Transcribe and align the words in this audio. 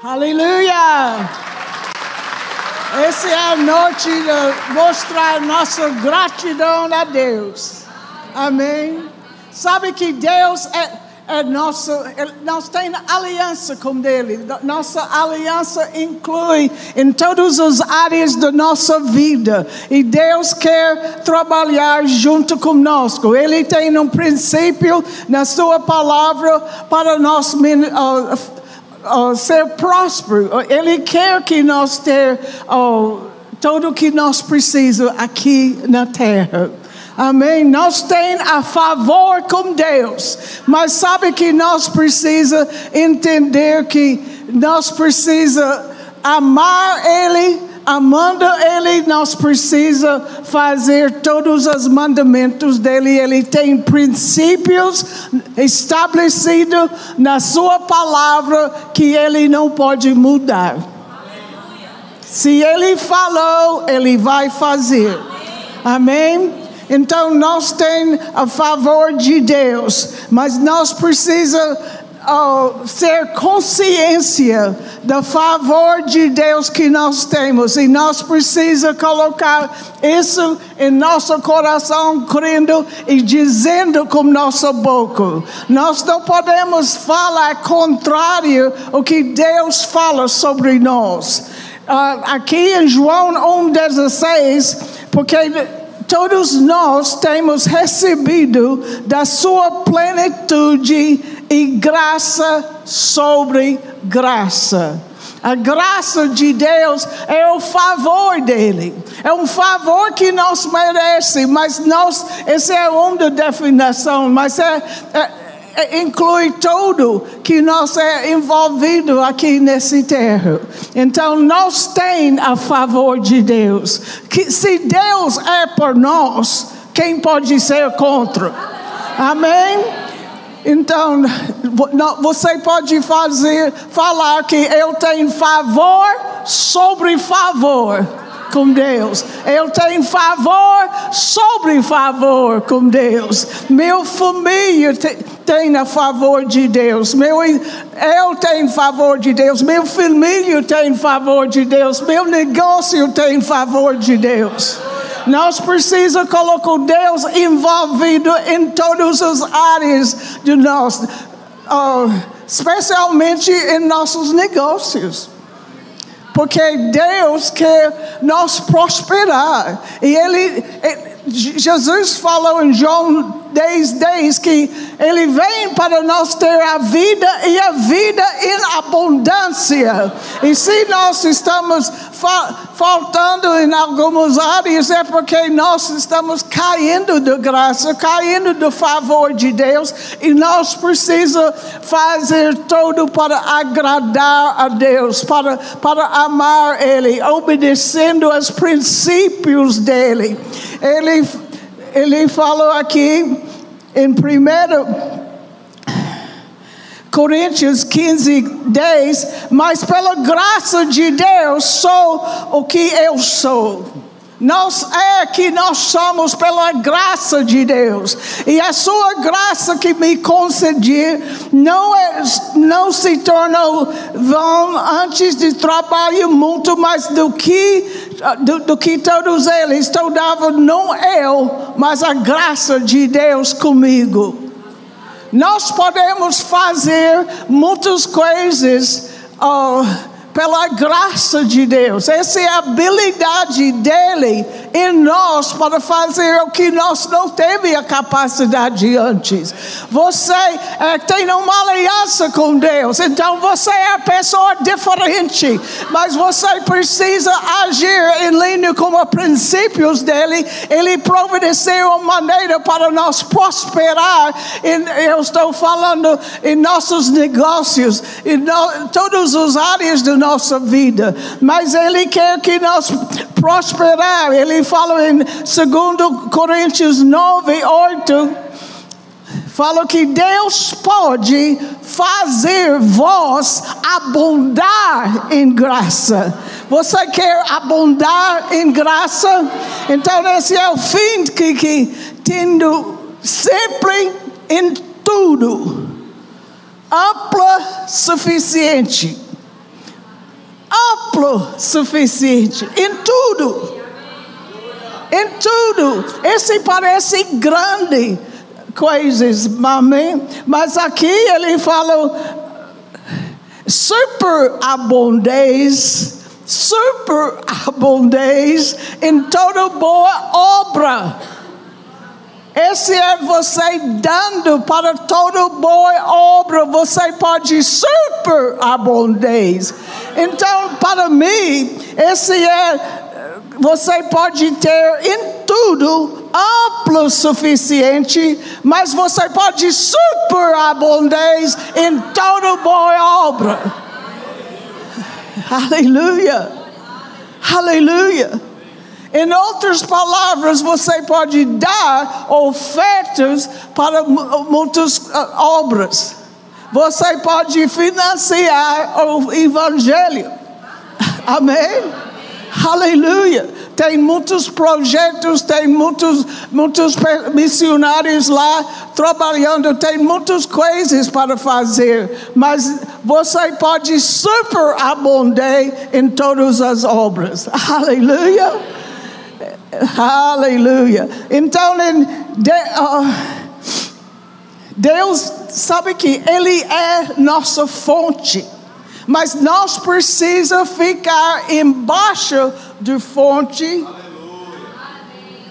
Aleluia! 0.00 1.28
Essa 3.04 3.28
é 3.28 3.34
a 3.34 3.56
noite 3.56 4.08
de 4.08 4.72
mostrar 4.72 5.40
nossa 5.40 5.88
gratidão 5.88 6.84
a 6.84 7.02
Deus. 7.02 7.82
Amém? 8.32 9.08
Sabe 9.50 9.92
que 9.92 10.12
Deus 10.12 10.66
é, 10.66 10.92
é 11.26 11.42
nosso, 11.42 11.90
nós 12.44 12.68
temos 12.68 13.00
aliança 13.08 13.74
com 13.74 14.00
Ele. 14.06 14.46
Nossa 14.62 15.02
aliança 15.20 15.90
inclui 15.92 16.70
em 16.94 17.10
todas 17.10 17.58
as 17.58 17.80
áreas 17.80 18.36
da 18.36 18.52
nossa 18.52 19.00
vida. 19.00 19.66
E 19.90 20.04
Deus 20.04 20.54
quer 20.54 21.22
trabalhar 21.24 22.06
junto 22.06 22.56
conosco. 22.56 23.34
Ele 23.34 23.64
tem 23.64 23.98
um 23.98 24.08
princípio 24.08 25.04
na 25.28 25.44
Sua 25.44 25.80
palavra 25.80 26.60
para 26.88 27.18
nós. 27.18 27.52
Uh, 29.04 29.36
ser 29.36 29.64
próspero. 29.76 30.50
Ele 30.68 30.98
quer 30.98 31.42
que 31.42 31.62
nós 31.62 31.98
ter 31.98 32.38
uh, 32.68 33.20
tudo 33.60 33.88
o 33.88 33.92
que 33.92 34.10
nós 34.10 34.42
precisamos 34.42 35.14
aqui 35.18 35.78
na 35.88 36.06
terra. 36.06 36.70
Amém? 37.16 37.64
Nós 37.64 38.02
temos 38.02 38.48
a 38.48 38.62
favor 38.62 39.42
com 39.42 39.72
Deus, 39.72 40.38
mas 40.66 40.92
sabe 40.92 41.32
que 41.32 41.52
nós 41.52 41.88
precisa 41.88 42.68
entender 42.94 43.86
que 43.86 44.46
nós 44.52 44.90
precisa 44.90 45.90
amar 46.22 47.04
Ele 47.04 47.67
amando 47.88 48.44
Ele, 48.44 49.00
nós 49.06 49.34
precisa 49.34 50.20
fazer 50.44 51.22
todos 51.22 51.66
os 51.66 51.88
mandamentos 51.88 52.78
dele. 52.78 53.18
Ele 53.18 53.42
tem 53.42 53.78
princípios 53.78 55.30
estabelecidos 55.56 56.90
na 57.16 57.40
Sua 57.40 57.78
palavra 57.78 58.70
que 58.92 59.14
Ele 59.14 59.48
não 59.48 59.70
pode 59.70 60.12
mudar. 60.12 60.76
Se 62.20 62.62
Ele 62.62 62.94
falou, 62.98 63.84
Ele 63.88 64.18
vai 64.18 64.50
fazer. 64.50 65.18
Amém? 65.82 66.52
Então 66.90 67.34
nós 67.34 67.72
temos 67.72 68.20
a 68.34 68.46
favor 68.46 69.14
de 69.14 69.40
Deus, 69.40 70.10
mas 70.30 70.58
nós 70.58 70.92
precisamos 70.92 71.78
uh, 72.28 72.86
ser 72.86 73.32
consciência 73.32 74.76
do 75.02 75.22
favor 75.22 76.02
de 76.02 76.28
Deus 76.28 76.68
que 76.68 76.90
nós 76.90 77.24
temos 77.24 77.76
e 77.76 77.88
nós 77.88 78.22
precisamos 78.22 79.00
colocar 79.00 79.74
isso 80.02 80.58
em 80.78 80.90
nosso 80.90 81.40
coração, 81.40 82.20
crendo 82.22 82.86
e 83.06 83.22
dizendo 83.22 84.06
com 84.06 84.22
nossa 84.22 84.72
boca. 84.72 85.42
Nós 85.68 86.04
não 86.04 86.20
podemos 86.20 86.94
falar 86.96 87.62
contrário 87.62 88.72
ao 88.92 89.02
que 89.02 89.22
Deus 89.22 89.84
fala 89.84 90.28
sobre 90.28 90.78
nós. 90.78 91.46
Uh, 91.88 92.20
aqui 92.24 92.74
em 92.74 92.86
João 92.86 93.70
1,16, 93.72 94.82
porque 95.10 95.36
todos 96.06 96.54
nós 96.54 97.16
temos 97.16 97.66
recebido 97.66 98.82
da 99.06 99.24
sua 99.24 99.70
plenitude 99.82 101.37
e 101.50 101.66
graça 101.66 102.82
sobre 102.84 103.78
graça. 104.04 105.00
A 105.42 105.54
graça 105.54 106.28
de 106.28 106.52
Deus 106.52 107.06
é 107.28 107.50
o 107.52 107.60
favor 107.60 108.40
dele. 108.40 108.94
É 109.22 109.32
um 109.32 109.46
favor 109.46 110.12
que 110.12 110.32
nós 110.32 110.66
merecemos, 110.66 111.50
mas 111.50 111.78
nós, 111.78 112.26
essa 112.46 112.74
é 112.74 112.88
uma 112.88 113.30
definição, 113.30 114.28
mas 114.28 114.58
é, 114.58 114.82
é, 115.14 115.30
é, 115.76 116.00
inclui 116.00 116.50
tudo 116.52 117.24
que 117.44 117.62
nós 117.62 117.96
é 117.96 118.32
envolvido 118.32 119.22
aqui 119.22 119.60
nesse 119.60 120.02
terra. 120.02 120.60
Então 120.94 121.38
nós 121.38 121.86
temos 121.86 122.42
a 122.42 122.56
favor 122.56 123.20
de 123.20 123.40
Deus. 123.40 124.00
Que 124.28 124.50
se 124.50 124.80
Deus 124.80 125.38
é 125.38 125.68
por 125.68 125.94
nós, 125.94 126.72
quem 126.92 127.20
pode 127.20 127.60
ser 127.60 127.92
contra? 127.92 128.52
Amém? 129.16 129.84
Então, 130.64 131.22
você 132.20 132.58
pode 132.58 133.00
fazer, 133.02 133.72
falar 133.90 134.42
que 134.44 134.56
eu 134.56 134.94
tenho 134.94 135.30
favor 135.30 136.06
sobre 136.44 137.16
favor 137.18 138.06
com 138.52 138.70
Deus. 138.70 139.24
Eu 139.46 139.70
tenho 139.70 140.02
favor 140.02 140.88
sobre 141.12 141.82
favor 141.82 142.60
com 142.62 142.88
Deus. 142.88 143.46
Meu 143.68 144.04
família 144.04 144.94
tem 145.44 145.76
a 145.76 145.84
favor 145.84 146.44
de 146.44 146.68
Deus. 146.68 147.14
Meu, 147.14 147.42
eu 147.42 148.36
tenho 148.36 148.68
favor 148.68 149.18
de 149.18 149.32
Deus. 149.32 149.62
Meu 149.62 149.86
família 149.86 150.62
tem 150.62 150.94
favor 150.94 151.46
de 151.46 151.64
Deus. 151.64 152.00
Meu 152.00 152.24
negócio 152.24 153.08
tem 153.12 153.40
favor 153.40 153.96
de 153.96 154.16
Deus. 154.16 154.78
Nós 155.28 155.60
precisamos 155.60 156.30
colocar 156.30 156.78
Deus 156.78 157.24
envolvido 157.36 158.30
em 158.48 158.70
todas 158.70 159.22
as 159.22 159.42
áreas 159.42 160.16
de 160.42 160.56
nós, 160.56 161.02
uh, 161.02 162.22
especialmente 162.46 163.50
em 163.50 163.80
nossos 163.80 164.32
negócios. 164.32 165.28
Porque 166.34 166.60
Deus 166.92 167.50
quer 167.50 168.18
nos 168.22 168.60
prosperar. 168.60 169.82
E 170.00 170.14
Ele, 170.14 170.64
Jesus 171.30 172.16
falou 172.16 172.62
em 172.62 172.72
João 172.72 173.42
10, 173.52 173.92
10 173.92 174.38
que 174.38 174.70
Ele 174.98 175.26
vem 175.26 175.74
para 175.74 176.02
nós 176.02 176.34
ter 176.34 176.62
a 176.62 176.78
vida 176.78 177.26
e 177.46 177.58
a 177.58 177.72
vida 177.72 178.24
em 178.42 178.78
abundância. 178.78 180.12
E 180.42 180.54
se 180.54 180.84
nós 180.86 181.24
estamos 181.24 181.90
fa 182.12 182.68
faltando 182.78 183.58
em 183.58 183.74
algumas 183.74 184.38
áreas, 184.38 184.88
é 184.88 185.02
porque 185.02 185.48
nós 185.48 185.90
estamos 185.90 186.42
caindo 186.42 187.18
de 187.18 187.36
graça, 187.38 187.92
caindo 187.92 188.54
do 188.54 188.70
favor 188.70 189.34
de 189.34 189.50
Deus, 189.50 189.92
e 190.20 190.32
nós 190.32 190.76
precisamos 190.76 191.54
fazer 191.82 192.56
tudo 192.68 193.08
para 193.08 193.36
agradar 193.36 194.54
a 194.60 194.68
Deus, 194.68 195.24
para, 195.24 195.56
para 195.56 196.06
amar 196.06 196.80
Ele, 196.80 197.20
obedecendo 197.20 198.30
aos 198.30 198.48
princípios 198.48 199.78
dEle. 199.78 200.38
Ele, 200.80 201.17
ele 201.94 202.28
falou 202.28 202.72
aqui 202.72 203.42
em 203.94 204.12
primeiro 204.12 204.86
Coríntios 207.10 207.82
15, 207.84 208.42
10, 208.66 209.28
mas 209.50 209.82
pela 209.82 210.14
graça 210.16 210.86
de 210.86 211.10
Deus 211.10 211.64
sou 211.64 212.24
o 212.52 212.64
que 212.64 212.78
eu 212.78 213.18
sou. 213.18 213.97
Nós 214.40 214.86
é 214.92 215.26
que 215.26 215.50
nós 215.50 215.78
somos 215.78 216.32
pela 216.32 216.70
graça 216.72 217.42
de 217.42 217.64
Deus. 217.64 218.16
E 218.46 218.60
a 218.60 218.72
sua 218.72 219.14
graça 219.14 219.76
que 219.78 219.92
me 219.92 220.16
concedi 220.18 221.20
não, 221.52 221.96
é, 221.96 222.22
não 222.54 222.92
se 222.92 223.18
tornou 223.18 223.92
vão 224.14 224.78
antes 225.02 225.34
de 225.34 225.54
trabalho 225.54 226.30
muito 226.30 226.76
mais 226.76 227.08
do 227.08 227.32
que, 227.32 228.14
do, 228.38 228.60
do 228.60 228.76
que 228.76 228.98
todos 228.98 229.48
eles. 229.48 229.88
Então 229.88 230.08
dava 230.08 230.52
não 230.52 230.94
eu, 230.94 231.74
mas 231.76 232.04
a 232.04 232.14
graça 232.14 232.78
de 232.78 233.08
Deus 233.08 233.52
comigo. 233.52 234.38
Nós 235.32 235.72
podemos 235.72 236.40
fazer 236.40 237.26
muitas 237.48 238.06
coisas. 238.06 239.10
Uh, 239.40 240.07
pela 240.32 240.68
graça 240.68 241.44
de 241.44 241.66
Deus. 241.66 242.08
Essa 242.08 242.40
é 242.40 242.48
a 242.48 242.58
habilidade 242.58 243.72
dele 243.72 244.46
em 244.72 244.92
nós 244.92 245.52
para 245.52 245.80
fazer 245.80 246.42
o 246.42 246.50
que 246.50 246.70
nós 246.70 247.06
não 247.06 247.28
teve 247.28 247.74
a 247.74 247.82
capacidade 247.82 248.96
antes. 248.96 249.54
Você 249.90 250.32
é, 250.32 250.98
tem 250.98 251.28
uma 251.30 251.70
aliança 251.70 252.30
com 252.30 252.58
Deus, 252.58 253.00
então 253.00 253.40
você 253.40 253.70
é 253.70 253.94
a 253.94 253.98
pessoa 253.98 254.56
diferente, 254.60 255.60
mas 255.90 256.14
você 256.14 256.60
precisa 256.60 257.32
agir 257.62 258.22
em 258.22 258.30
linha 258.30 258.74
com 258.74 258.94
os 259.00 259.08
princípios 259.08 260.02
dele. 260.02 260.46
Ele 260.68 260.98
providenciou 260.98 261.96
uma 261.98 262.18
maneira 262.20 262.60
para 262.60 262.90
nós 262.90 263.22
prosperar. 263.22 264.34
eu 264.62 265.20
estou 265.20 265.52
falando 265.52 266.18
em 266.42 266.56
nossos 266.56 267.08
negócios, 267.08 268.02
em 268.24 268.36
no, 268.36 268.88
todas 268.88 269.34
as 269.34 269.56
áreas 269.56 270.02
do 270.02 270.17
nossa 270.18 270.58
vida, 270.58 271.16
mas 271.40 271.74
Ele 271.74 272.06
quer 272.06 272.40
que 272.40 272.58
nós 272.58 272.90
prosperar. 273.40 274.32
Ele 274.32 274.62
fala 274.62 275.08
em 275.08 275.18
2 275.18 275.26
Coríntios 276.30 277.02
9, 277.02 277.64
8, 277.64 278.30
fala 279.48 279.86
que 279.86 280.06
Deus 280.06 280.74
pode 280.74 281.58
fazer 281.82 282.78
vós 282.78 283.62
abundar 283.96 285.28
em 285.30 285.50
graça. 285.50 286.36
Você 286.68 287.06
quer 287.06 287.44
abundar 287.50 288.52
em 288.52 288.70
graça? 288.70 289.50
Então 289.88 290.26
esse 290.28 290.54
é 290.54 290.68
o 290.68 290.76
fim 290.76 291.24
que, 291.24 291.54
que 291.54 291.86
tendo 292.22 292.98
sempre 293.22 294.12
em 294.48 294.74
tudo 295.02 295.88
ampla 296.90 297.86
suficiente 297.86 299.27
amplo, 300.70 301.48
suficiente 301.58 302.68
em 302.76 302.96
tudo. 302.96 303.78
Em 305.10 305.28
tudo. 305.38 306.04
Esse 306.22 306.60
parece 306.60 307.24
grande 307.34 308.18
coisas, 308.78 309.50
amém? 309.64 310.22
Mas 310.46 310.78
aqui 310.78 311.06
ele 311.06 311.58
fala 311.58 312.16
superabundez, 313.66 316.20
superabundez 316.46 318.76
em 319.02 319.24
toda 319.24 319.68
boa 319.70 320.30
obra. 320.32 321.16
Esse 322.58 322.92
é 322.92 323.18
você 323.18 323.78
dando 323.78 324.62
para 324.62 324.94
toda 324.94 325.48
boa 325.48 325.92
obra, 326.40 326.64
você 326.64 327.12
pode 327.12 327.62
superabundez. 327.62 329.72
Então, 330.16 330.74
para 330.80 331.08
mim, 331.08 331.78
esse 331.96 332.32
é 332.32 333.04
você 333.60 334.02
pode 334.04 334.50
ter 334.52 335.00
em 335.04 335.44
tudo 335.46 336.30
amplo 336.34 337.10
suficiente, 337.10 338.40
mas 338.64 338.92
você 338.92 339.28
pode 339.30 339.72
superabundez 339.72 341.56
em 341.76 342.00
toda 342.00 342.56
boa 342.56 343.28
obra. 343.28 343.60
Aleluia. 345.48 346.50
Aleluia. 347.56 348.47
Em 349.12 349.32
outras 349.32 349.82
palavras, 349.82 350.60
você 350.60 351.02
pode 351.02 351.44
dar 351.44 352.26
ofertas 352.28 353.48
para 353.74 354.04
muitas 354.04 354.98
uh, 354.98 355.34
obras. 355.36 356.16
Você 356.72 357.16
pode 357.18 357.66
financiar 357.68 359.06
o 359.06 359.32
evangelho. 359.32 360.30
Amém? 361.26 362.08
Aleluia. 362.66 363.48
Tem 363.74 363.96
muitos 363.96 364.48
projetos, 364.50 365.40
tem 365.40 365.68
muitos, 365.68 366.26
muitos 366.50 366.96
missionários 367.32 368.28
lá 368.28 368.64
trabalhando, 368.94 369.74
tem 369.76 369.98
muitas 369.98 370.44
coisas 370.44 371.08
para 371.08 371.36
fazer, 371.36 372.30
mas 372.34 372.80
você 373.04 373.52
pode 373.52 374.00
superabundar 374.00 375.62
em 375.92 376.08
todas 376.08 376.60
as 376.60 376.82
obras. 376.82 377.48
Aleluia. 377.70 378.77
Aleluia. 379.96 381.08
Então, 381.30 381.74
uh, 381.76 383.14
Deus 384.76 385.32
sabe 385.50 385.94
que 385.94 386.22
Ele 386.26 386.62
é 386.62 387.14
nossa 387.18 387.66
fonte 387.66 388.46
mas 389.08 389.34
nós 389.34 389.78
precisamos 389.78 390.68
ficar 390.68 391.50
embaixo 391.50 392.52
de 392.78 392.98
fonte. 392.98 393.86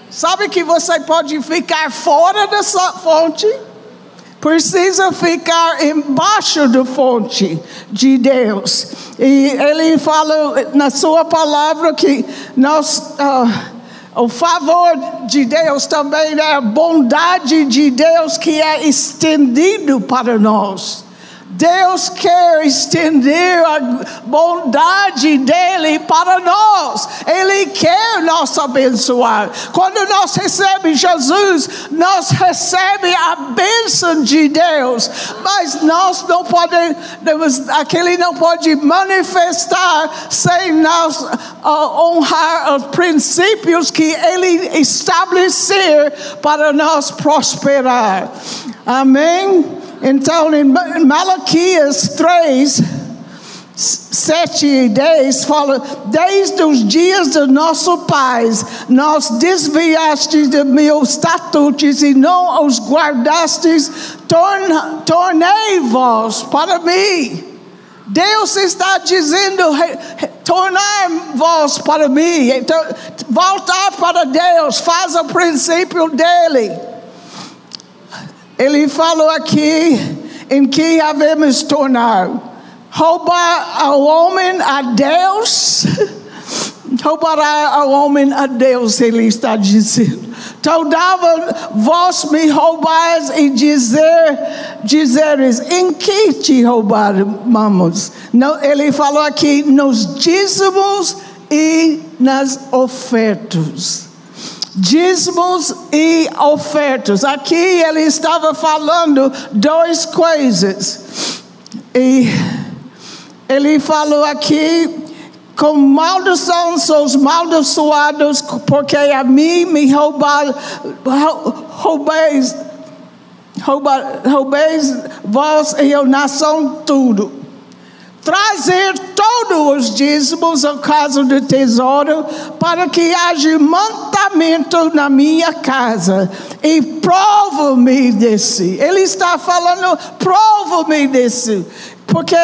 Sabe 0.08 0.48
que 0.48 0.62
você 0.62 1.00
pode 1.00 1.42
ficar 1.42 1.90
fora 1.90 2.46
dessa 2.46 2.92
fonte? 2.92 3.52
Precisa 4.40 5.10
ficar 5.10 5.84
embaixo 5.84 6.68
da 6.68 6.84
fonte 6.84 7.60
de 7.90 8.16
Deus. 8.16 8.92
E 9.18 9.48
ele 9.48 9.98
fala 9.98 10.70
na 10.72 10.88
sua 10.88 11.24
palavra 11.24 11.92
que 11.92 12.24
nós. 12.56 13.16
Uh, 13.18 13.77
o 14.18 14.28
favor 14.28 14.96
de 15.26 15.44
Deus 15.44 15.86
também 15.86 16.36
é 16.38 16.54
a 16.54 16.60
bondade 16.60 17.64
de 17.66 17.88
Deus 17.90 18.36
que 18.36 18.60
é 18.60 18.84
estendido 18.86 20.00
para 20.00 20.38
nós. 20.38 21.04
Deus 21.58 22.08
quer 22.08 22.64
estender 22.64 23.66
a 23.66 23.80
bondade 24.22 25.38
dele 25.38 25.98
para 25.98 26.38
nós. 26.38 27.08
Ele 27.26 27.66
quer 27.66 28.22
nos 28.22 28.56
abençoar. 28.56 29.50
Quando 29.72 30.08
nós 30.08 30.36
recebemos 30.36 31.00
Jesus, 31.00 31.68
nós 31.90 32.30
recebemos 32.30 33.16
a 33.26 33.36
bênção 33.56 34.22
de 34.22 34.48
Deus. 34.48 35.10
Mas 35.42 35.82
nós 35.82 36.24
não 36.28 36.44
podemos, 36.44 37.68
aquele 37.70 38.16
não 38.16 38.36
pode 38.36 38.76
manifestar 38.76 40.28
sem 40.30 40.74
nós 40.74 41.20
uh, 41.20 41.28
honrar 41.64 42.76
os 42.76 42.84
princípios 42.86 43.90
que 43.90 44.04
ele 44.04 44.78
estabelecer 44.78 46.12
para 46.40 46.72
nós 46.72 47.10
prosperar. 47.10 48.28
Amém? 48.86 49.77
Então, 50.02 50.54
em 50.54 50.64
Malaquias 51.04 52.08
3, 52.16 52.82
7 53.74 54.66
e 54.66 54.88
10 54.88 55.44
fala: 55.44 55.82
Desde 56.06 56.62
os 56.64 56.86
dias 56.86 57.28
do 57.28 57.46
nosso 57.46 57.98
pais, 57.98 58.64
nós 58.88 59.30
desviastes 59.30 60.48
de 60.48 60.64
meus 60.64 61.10
estatutos 61.10 62.02
e 62.02 62.14
não 62.14 62.66
os 62.66 62.80
guardastes, 62.80 63.90
tornei-vos 65.04 66.42
para 66.44 66.78
mim. 66.80 67.44
Deus 68.06 68.56
está 68.56 68.98
dizendo: 68.98 69.62
tornar-vos 70.44 71.78
para 71.78 72.08
mim, 72.08 72.50
então, 72.50 72.82
voltar 73.28 73.92
para 73.92 74.24
Deus, 74.24 74.78
faz 74.78 75.14
o 75.14 75.24
princípio 75.26 76.08
dele. 76.10 76.87
Ele 78.58 78.88
falou 78.88 79.30
aqui 79.30 80.18
em 80.50 80.66
que 80.66 81.00
havemos 81.00 81.62
tornar 81.62 82.28
roubar 82.90 83.82
ao 83.84 84.02
homem 84.02 84.60
a 84.60 84.82
Deus, 84.82 85.86
roubará 87.02 87.68
ao 87.74 87.90
homem 87.90 88.32
a 88.32 88.46
Deus, 88.46 89.00
ele 89.00 89.26
está 89.26 89.54
dizendo. 89.54 90.28
Todava 90.60 91.70
vós 91.76 92.24
me 92.32 92.48
roubais 92.48 93.30
e 93.36 93.50
dizer, 93.50 94.38
dizeres, 94.82 95.60
em 95.60 95.92
que 95.92 96.32
te 96.32 96.62
roubaremos? 96.64 98.10
Não, 98.32 98.60
ele 98.62 98.90
falou 98.90 99.22
aqui 99.22 99.62
nos 99.62 100.16
dízimos 100.16 101.16
e 101.48 102.00
nas 102.18 102.58
ofertas 102.72 104.07
dízimos 104.74 105.74
e 105.92 106.28
ofertas. 106.38 107.24
Aqui 107.24 107.54
ele 107.54 108.02
estava 108.02 108.54
falando 108.54 109.32
duas 109.52 110.06
coisas. 110.06 111.40
E 111.94 112.28
ele 113.48 113.80
falou 113.80 114.24
aqui 114.24 115.04
com 115.56 115.72
maldição 115.74 116.78
são 116.78 117.04
os 117.04 117.16
maldiçoados, 117.16 118.40
porque 118.66 118.96
a 118.96 119.24
mim 119.24 119.64
me 119.64 119.90
roubar, 119.92 120.54
roubeis, 121.70 122.54
roubeis 124.24 124.96
vós 125.24 125.74
e 125.80 125.90
eu 125.90 126.06
nação 126.06 126.82
tudo 126.86 127.37
trazer 128.22 128.98
todos 129.14 129.88
os 129.88 129.94
dízimos 129.94 130.64
ao 130.64 130.78
caso 130.78 131.24
do 131.24 131.40
tesouro, 131.40 132.24
para 132.58 132.88
que 132.88 133.14
haja 133.14 133.58
mantamento 133.58 134.94
na 134.94 135.08
minha 135.08 135.52
casa. 135.52 136.30
E 136.62 136.82
prova-me 136.82 138.12
desse. 138.12 138.78
Ele 138.80 139.00
está 139.00 139.38
falando, 139.38 139.98
prova-me 140.18 141.06
desse. 141.06 141.64
Porque 142.06 142.36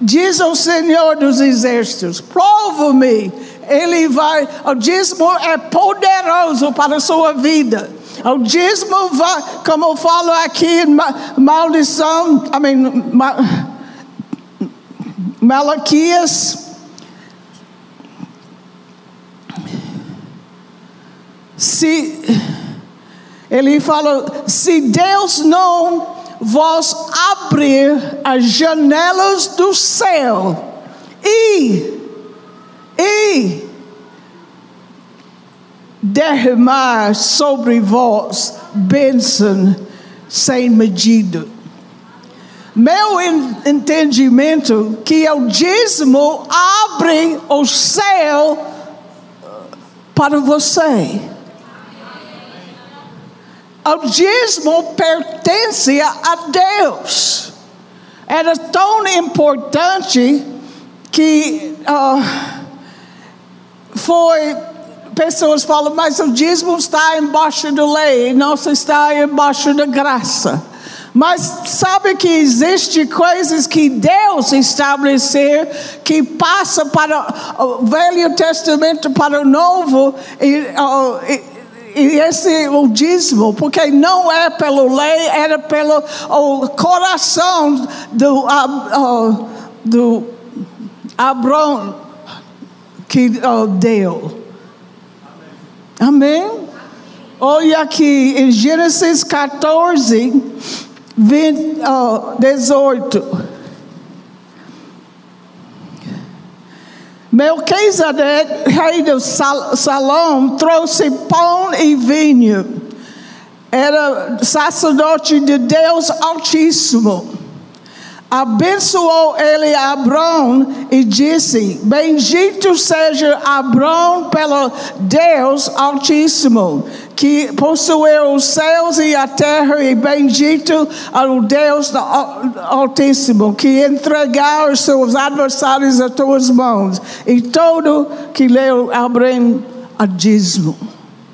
diz 0.00 0.40
o 0.40 0.54
Senhor 0.54 1.16
dos 1.16 1.40
Exércitos: 1.40 2.20
prova-me. 2.20 3.32
Ele 3.68 4.08
vai, 4.08 4.46
o 4.64 4.74
dízimo 4.74 5.30
é 5.32 5.56
poderoso 5.56 6.70
para 6.72 6.96
a 6.96 7.00
sua 7.00 7.32
vida. 7.32 7.90
O 8.24 8.38
dízimo 8.38 9.08
vai, 9.10 9.42
como 9.66 9.86
eu 9.86 9.96
falo 9.96 10.30
aqui, 10.44 10.82
maldição, 11.36 12.44
I 12.54 12.60
mean, 12.60 13.73
Malaquias. 15.44 16.58
Se 21.56 22.22
ele 23.50 23.78
fala, 23.78 24.44
se 24.46 24.80
Deus 24.80 25.40
não 25.40 26.14
vos 26.40 26.96
abrir 27.30 28.18
as 28.24 28.44
janelas 28.44 29.48
do 29.48 29.74
céu 29.74 30.82
e 31.22 31.94
e 32.98 33.64
derramar 36.02 37.14
sobre 37.14 37.80
vós 37.80 38.54
bênção 38.74 39.74
sem 40.28 40.68
medida 40.68 41.53
meu 42.74 43.20
entendimento 43.64 44.98
que 45.04 45.30
o 45.30 45.46
dízimo 45.46 46.44
abre 46.48 47.40
o 47.48 47.64
céu 47.64 48.66
para 50.14 50.40
você. 50.40 51.20
O 53.84 54.08
dízimo 54.08 54.94
pertence 54.94 56.00
a 56.00 56.36
Deus. 56.48 57.52
Era 58.26 58.56
tão 58.56 59.06
importante 59.06 60.44
que 61.12 61.76
uh, 61.82 62.64
foi. 63.94 64.56
Pessoas 65.14 65.62
falam, 65.62 65.94
mas 65.94 66.18
o 66.18 66.32
dízimo 66.32 66.76
está 66.76 67.18
embaixo 67.18 67.70
da 67.70 67.86
lei, 67.86 68.34
não 68.34 68.54
está 68.54 69.14
embaixo 69.14 69.72
da 69.72 69.86
graça. 69.86 70.73
Mas 71.14 71.60
sabe 71.66 72.16
que 72.16 72.26
existe 72.26 73.06
coisas 73.06 73.68
que 73.68 73.88
Deus 73.88 74.52
estabeleceu 74.52 75.68
que 76.02 76.24
passa 76.24 76.86
para 76.86 77.54
o 77.56 77.86
Velho 77.86 78.34
Testamento 78.34 79.08
para 79.10 79.42
o 79.42 79.44
Novo 79.44 80.12
e, 80.40 80.56
uh, 80.56 81.20
e, 81.94 82.00
e 82.00 82.18
esse 82.18 82.68
o 82.68 82.88
dízimo, 82.88 83.54
porque 83.54 83.86
não 83.92 84.30
é 84.32 84.50
pela 84.50 84.82
lei, 84.92 85.26
era 85.28 85.56
pelo 85.56 86.02
o 86.28 86.68
coração 86.70 87.86
do, 88.10 88.46
do 89.84 90.24
Abraão 91.16 91.94
que 93.08 93.28
uh, 93.28 93.68
deu. 93.68 94.42
Amém? 96.00 96.50
Olha 97.40 97.82
aqui 97.82 98.34
em 98.36 98.50
Gênesis 98.50 99.22
14, 99.22 100.42
20, 101.16 101.80
uh, 101.80 102.36
18. 102.38 103.44
Melquisedeque, 107.32 108.70
rei 108.70 109.02
de 109.02 109.20
Salom, 109.20 110.50
trouxe 110.56 111.10
pão 111.28 111.74
e 111.74 111.96
vinho. 111.96 112.82
Era 113.72 114.38
sacerdote 114.42 115.40
de 115.40 115.58
Deus 115.58 116.10
Altíssimo 116.10 117.34
abençoou 118.40 119.36
ele 119.38 119.72
Abrão 119.74 120.66
e 120.90 121.04
disse: 121.04 121.80
Bendito 121.84 122.76
seja 122.76 123.40
Abrão 123.44 124.24
pelo 124.24 124.72
Deus 124.98 125.68
Altíssimo, 125.68 126.84
que 127.16 127.52
possuiu 127.52 128.34
os 128.34 128.44
céus 128.44 128.98
e 128.98 129.14
a 129.14 129.26
terra, 129.26 129.82
e 129.82 129.94
bendito 129.94 130.88
ao 131.12 131.40
Deus 131.42 131.92
Altíssimo, 131.94 133.54
que 133.54 133.84
entregou 133.84 134.72
os 134.72 134.80
seus 134.80 135.14
adversários 135.14 136.00
a 136.00 136.10
tuas 136.10 136.50
mãos, 136.50 137.00
e 137.26 137.40
todo 137.40 138.08
que 138.32 138.48
leu 138.48 138.92
Abrão 138.92 139.62
a 139.98 140.06
dízimo. 140.06 140.76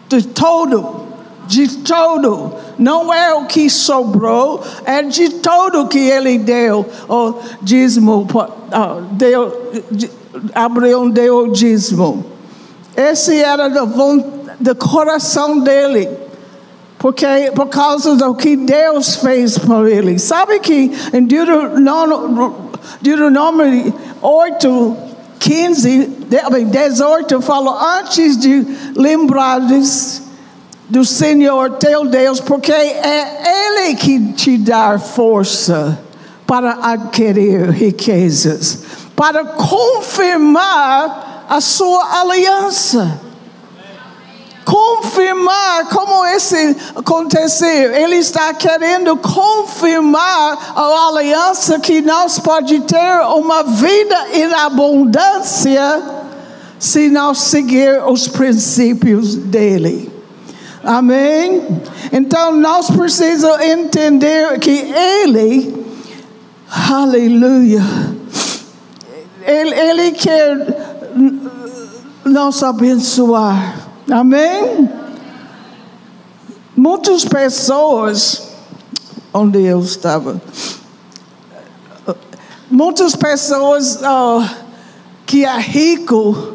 De 0.09 0.23
todo 0.23 1.11
de 1.51 1.67
todo, 1.79 2.53
não 2.79 3.13
é 3.13 3.35
o 3.35 3.45
que 3.45 3.69
sobrou, 3.69 4.63
é 4.85 5.03
de 5.03 5.31
todo 5.31 5.89
que 5.89 5.99
ele 5.99 6.39
deu 6.39 6.87
o 7.09 7.35
dízimo, 7.61 8.25
deu, 9.11 9.53
Abraão 10.55 11.11
deu 11.11 11.39
o 11.39 11.49
dízimo. 11.49 12.25
Esse 12.97 13.37
era 13.37 13.69
do, 13.69 13.85
do 14.61 14.77
coração 14.77 15.59
dele, 15.59 16.09
porque 16.99 17.27
por 17.55 17.69
causa 17.69 18.15
do 18.15 18.35
que 18.35 18.57
Deus 18.57 19.17
fez 19.17 19.59
por 19.59 19.89
ele. 19.89 20.19
Sabe 20.19 20.61
que 20.61 20.93
em 21.13 21.25
Deuteronômio, 21.25 22.71
Deuteronômio 23.01 23.95
8, 24.21 24.97
15, 25.39 26.11
18, 26.71 27.41
fala 27.41 27.99
antes 27.99 28.37
de 28.37 28.67
lembrares 28.95 30.31
do 30.91 31.05
Senhor 31.05 31.71
teu 31.79 32.07
Deus, 32.07 32.41
porque 32.41 32.73
é 32.73 33.69
Ele 33.69 33.95
que 33.95 34.33
te 34.33 34.59
dá 34.59 34.99
força 34.99 35.99
para 36.47 36.79
adquirir 36.83 37.71
riquezas, 37.71 38.81
para 39.15 39.45
confirmar 39.45 41.47
a 41.49 41.61
sua 41.61 42.21
aliança. 42.21 43.21
Confirmar 44.71 45.89
como 45.89 46.25
esse 46.27 46.77
aconteceu, 46.95 47.93
Ele 47.93 48.17
está 48.17 48.55
querendo 48.55 49.17
confirmar 49.17 50.73
a 50.77 51.09
aliança 51.09 51.81
que 51.81 52.01
nós 52.01 52.39
pode 52.39 52.79
ter 52.83 53.21
uma 53.35 53.65
vida 53.65 54.29
em 54.33 54.45
abundância 54.55 56.01
se 56.79 57.09
nós 57.11 57.39
seguir 57.39 58.01
os 58.07 58.29
princípios 58.29 59.35
dele. 59.35 60.09
Amém? 60.85 61.67
Então 62.13 62.53
nós 62.53 62.89
precisamos 62.93 63.61
entender 63.61 64.57
que 64.61 64.71
Ele, 64.71 65.85
aleluia, 66.89 67.83
Ele, 69.43 69.75
Ele 69.75 70.13
quer 70.13 71.11
nos 72.25 72.63
abençoar. 72.63 73.90
Amém? 74.11 74.91
Muitas 76.77 77.25
pessoas, 77.25 78.51
onde 79.33 79.63
eu 79.63 79.81
estava, 79.81 80.41
muitas 82.69 83.15
pessoas 83.15 83.97
uh, 83.97 84.49
que 85.25 85.45
é 85.45 85.61
rico, 85.61 86.55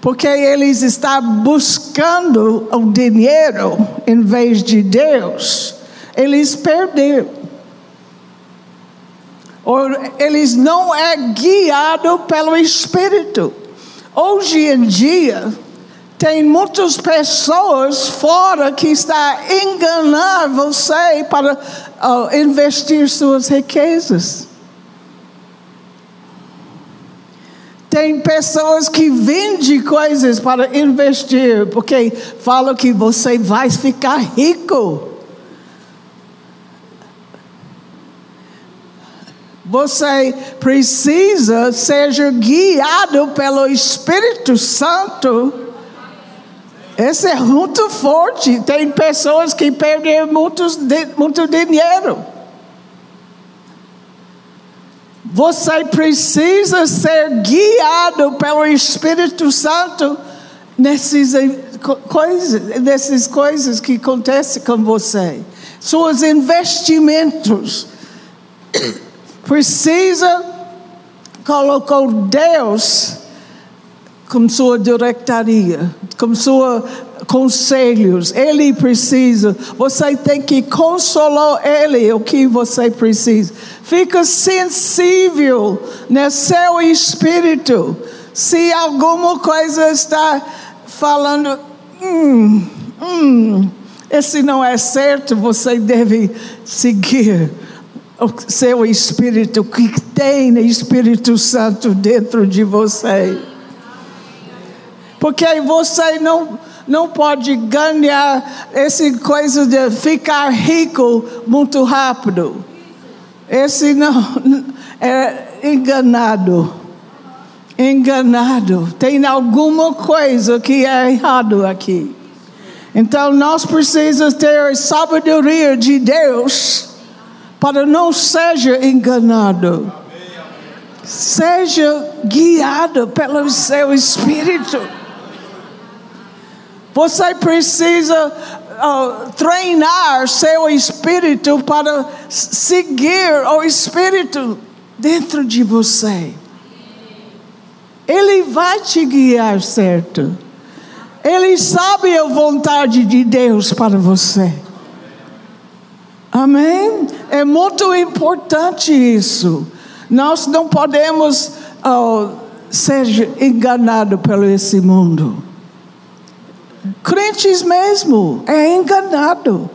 porque 0.00 0.26
eles 0.26 0.82
estão 0.82 1.40
buscando 1.40 2.68
o 2.70 2.92
dinheiro 2.92 3.78
em 4.06 4.20
vez 4.20 4.62
de 4.62 4.82
Deus, 4.82 5.74
eles 6.14 6.54
perderam. 6.54 7.30
Ou 9.64 9.88
eles 10.18 10.54
não 10.54 10.94
é 10.94 11.16
guiado 11.32 12.20
pelo 12.20 12.56
Espírito. 12.56 13.52
Hoje 14.14 14.60
em 14.60 14.82
dia, 14.82 15.52
tem 16.18 16.42
muitas 16.42 16.96
pessoas 16.96 18.08
fora 18.08 18.72
que 18.72 18.88
estão 18.88 19.16
enganando 19.62 20.54
você 20.54 21.24
para 21.28 21.54
uh, 21.54 22.34
investir 22.34 23.08
suas 23.08 23.48
riquezas. 23.48 24.48
Tem 27.90 28.20
pessoas 28.20 28.88
que 28.88 29.10
vendem 29.10 29.82
coisas 29.82 30.40
para 30.40 30.76
investir, 30.76 31.66
porque 31.68 32.10
falam 32.10 32.74
que 32.74 32.92
você 32.92 33.38
vai 33.38 33.70
ficar 33.70 34.18
rico. 34.18 35.16
Você 39.64 40.34
precisa 40.60 41.72
ser 41.72 42.12
guiado 42.32 43.28
pelo 43.28 43.66
Espírito 43.66 44.56
Santo. 44.56 45.66
Esse 46.96 47.28
é 47.28 47.36
muito 47.36 47.90
forte. 47.90 48.60
Tem 48.62 48.90
pessoas 48.90 49.52
que 49.52 49.70
perderam 49.70 50.32
muitos, 50.32 50.78
muito 51.16 51.46
dinheiro. 51.46 52.24
Você 55.24 55.84
precisa 55.84 56.86
ser 56.86 57.42
guiado 57.42 58.32
pelo 58.34 58.64
Espírito 58.64 59.52
Santo 59.52 60.16
nessas 60.78 61.32
coisas, 62.08 62.80
nessas 62.80 63.26
coisas 63.26 63.80
que 63.80 63.96
acontecem 63.96 64.62
com 64.62 64.82
você. 64.82 65.42
Seus 65.78 66.22
investimentos. 66.22 67.86
Precisa 69.44 70.44
colocar 71.44 72.06
Deus 72.06 73.18
como 74.28 74.48
sua 74.50 74.78
diretoria, 74.78 75.94
como 76.16 76.34
sua 76.34 76.84
conselhos, 77.26 78.32
ele 78.32 78.72
precisa. 78.72 79.56
Você 79.76 80.16
tem 80.16 80.40
que 80.40 80.62
consolar 80.62 81.60
ele 81.66 82.12
o 82.12 82.20
que 82.20 82.46
você 82.46 82.90
precisa. 82.90 83.52
Fica 83.82 84.24
sensível 84.24 85.82
no 86.08 86.30
seu 86.30 86.80
espírito. 86.80 87.96
Se 88.32 88.72
alguma 88.72 89.38
coisa 89.38 89.90
está 89.90 90.42
falando, 90.86 91.58
hum, 92.02 92.62
hum, 93.02 93.70
esse 94.10 94.42
não 94.42 94.64
é 94.64 94.76
certo, 94.76 95.34
você 95.34 95.78
deve 95.78 96.30
seguir 96.64 97.50
o 98.20 98.30
seu 98.48 98.84
espírito 98.86 99.64
que 99.64 100.00
tem 100.00 100.58
Espírito 100.66 101.36
Santo 101.36 101.90
dentro 101.90 102.46
de 102.46 102.64
você. 102.64 103.38
Porque 105.18 105.60
você 105.60 106.18
não 106.18 106.58
não 106.86 107.08
pode 107.08 107.56
ganhar 107.56 108.68
esse 108.72 109.18
coisa 109.18 109.66
de 109.66 109.90
ficar 109.90 110.50
rico 110.50 111.24
muito 111.46 111.82
rápido. 111.82 112.64
Esse 113.48 113.92
não 113.92 114.14
é 115.00 115.46
enganado. 115.64 116.72
Enganado. 117.78 118.94
Tem 118.98 119.24
alguma 119.26 119.92
coisa 119.94 120.60
que 120.60 120.86
é 120.86 121.10
errado 121.10 121.66
aqui. 121.66 122.14
Então 122.94 123.32
nós 123.32 123.66
precisamos 123.66 124.34
ter 124.34 124.58
a 124.58 124.74
sabedoria 124.74 125.76
de 125.76 125.98
Deus 125.98 126.88
para 127.60 127.84
não 127.84 128.12
seja 128.12 128.84
enganado. 128.84 129.92
Seja 131.02 132.10
guiado 132.24 133.06
pelo 133.08 133.48
seu 133.50 133.92
espírito. 133.92 134.80
Você 136.96 137.34
precisa 137.34 138.32
uh, 138.32 139.30
treinar 139.32 140.26
seu 140.26 140.66
espírito 140.70 141.62
para 141.62 142.06
seguir 142.26 143.46
o 143.54 143.62
espírito 143.62 144.56
dentro 144.96 145.44
de 145.44 145.62
você. 145.62 146.32
Ele 148.08 148.44
vai 148.44 148.80
te 148.80 149.04
guiar 149.04 149.60
certo. 149.60 150.38
Ele 151.22 151.58
sabe 151.58 152.16
a 152.16 152.24
vontade 152.24 153.04
de 153.04 153.24
Deus 153.24 153.74
para 153.74 153.98
você. 153.98 154.50
Amém? 156.32 157.08
É 157.28 157.44
muito 157.44 157.94
importante 157.94 158.90
isso. 158.90 159.66
Nós 160.08 160.46
não 160.46 160.66
podemos 160.66 161.52
ser 162.70 163.06
enganados 163.38 164.18
pelo 164.22 164.46
esse 164.46 164.80
mundo. 164.80 165.44
Crentes 167.02 167.62
mesmo 167.62 168.42
é 168.46 168.74
enganado. 168.74 169.70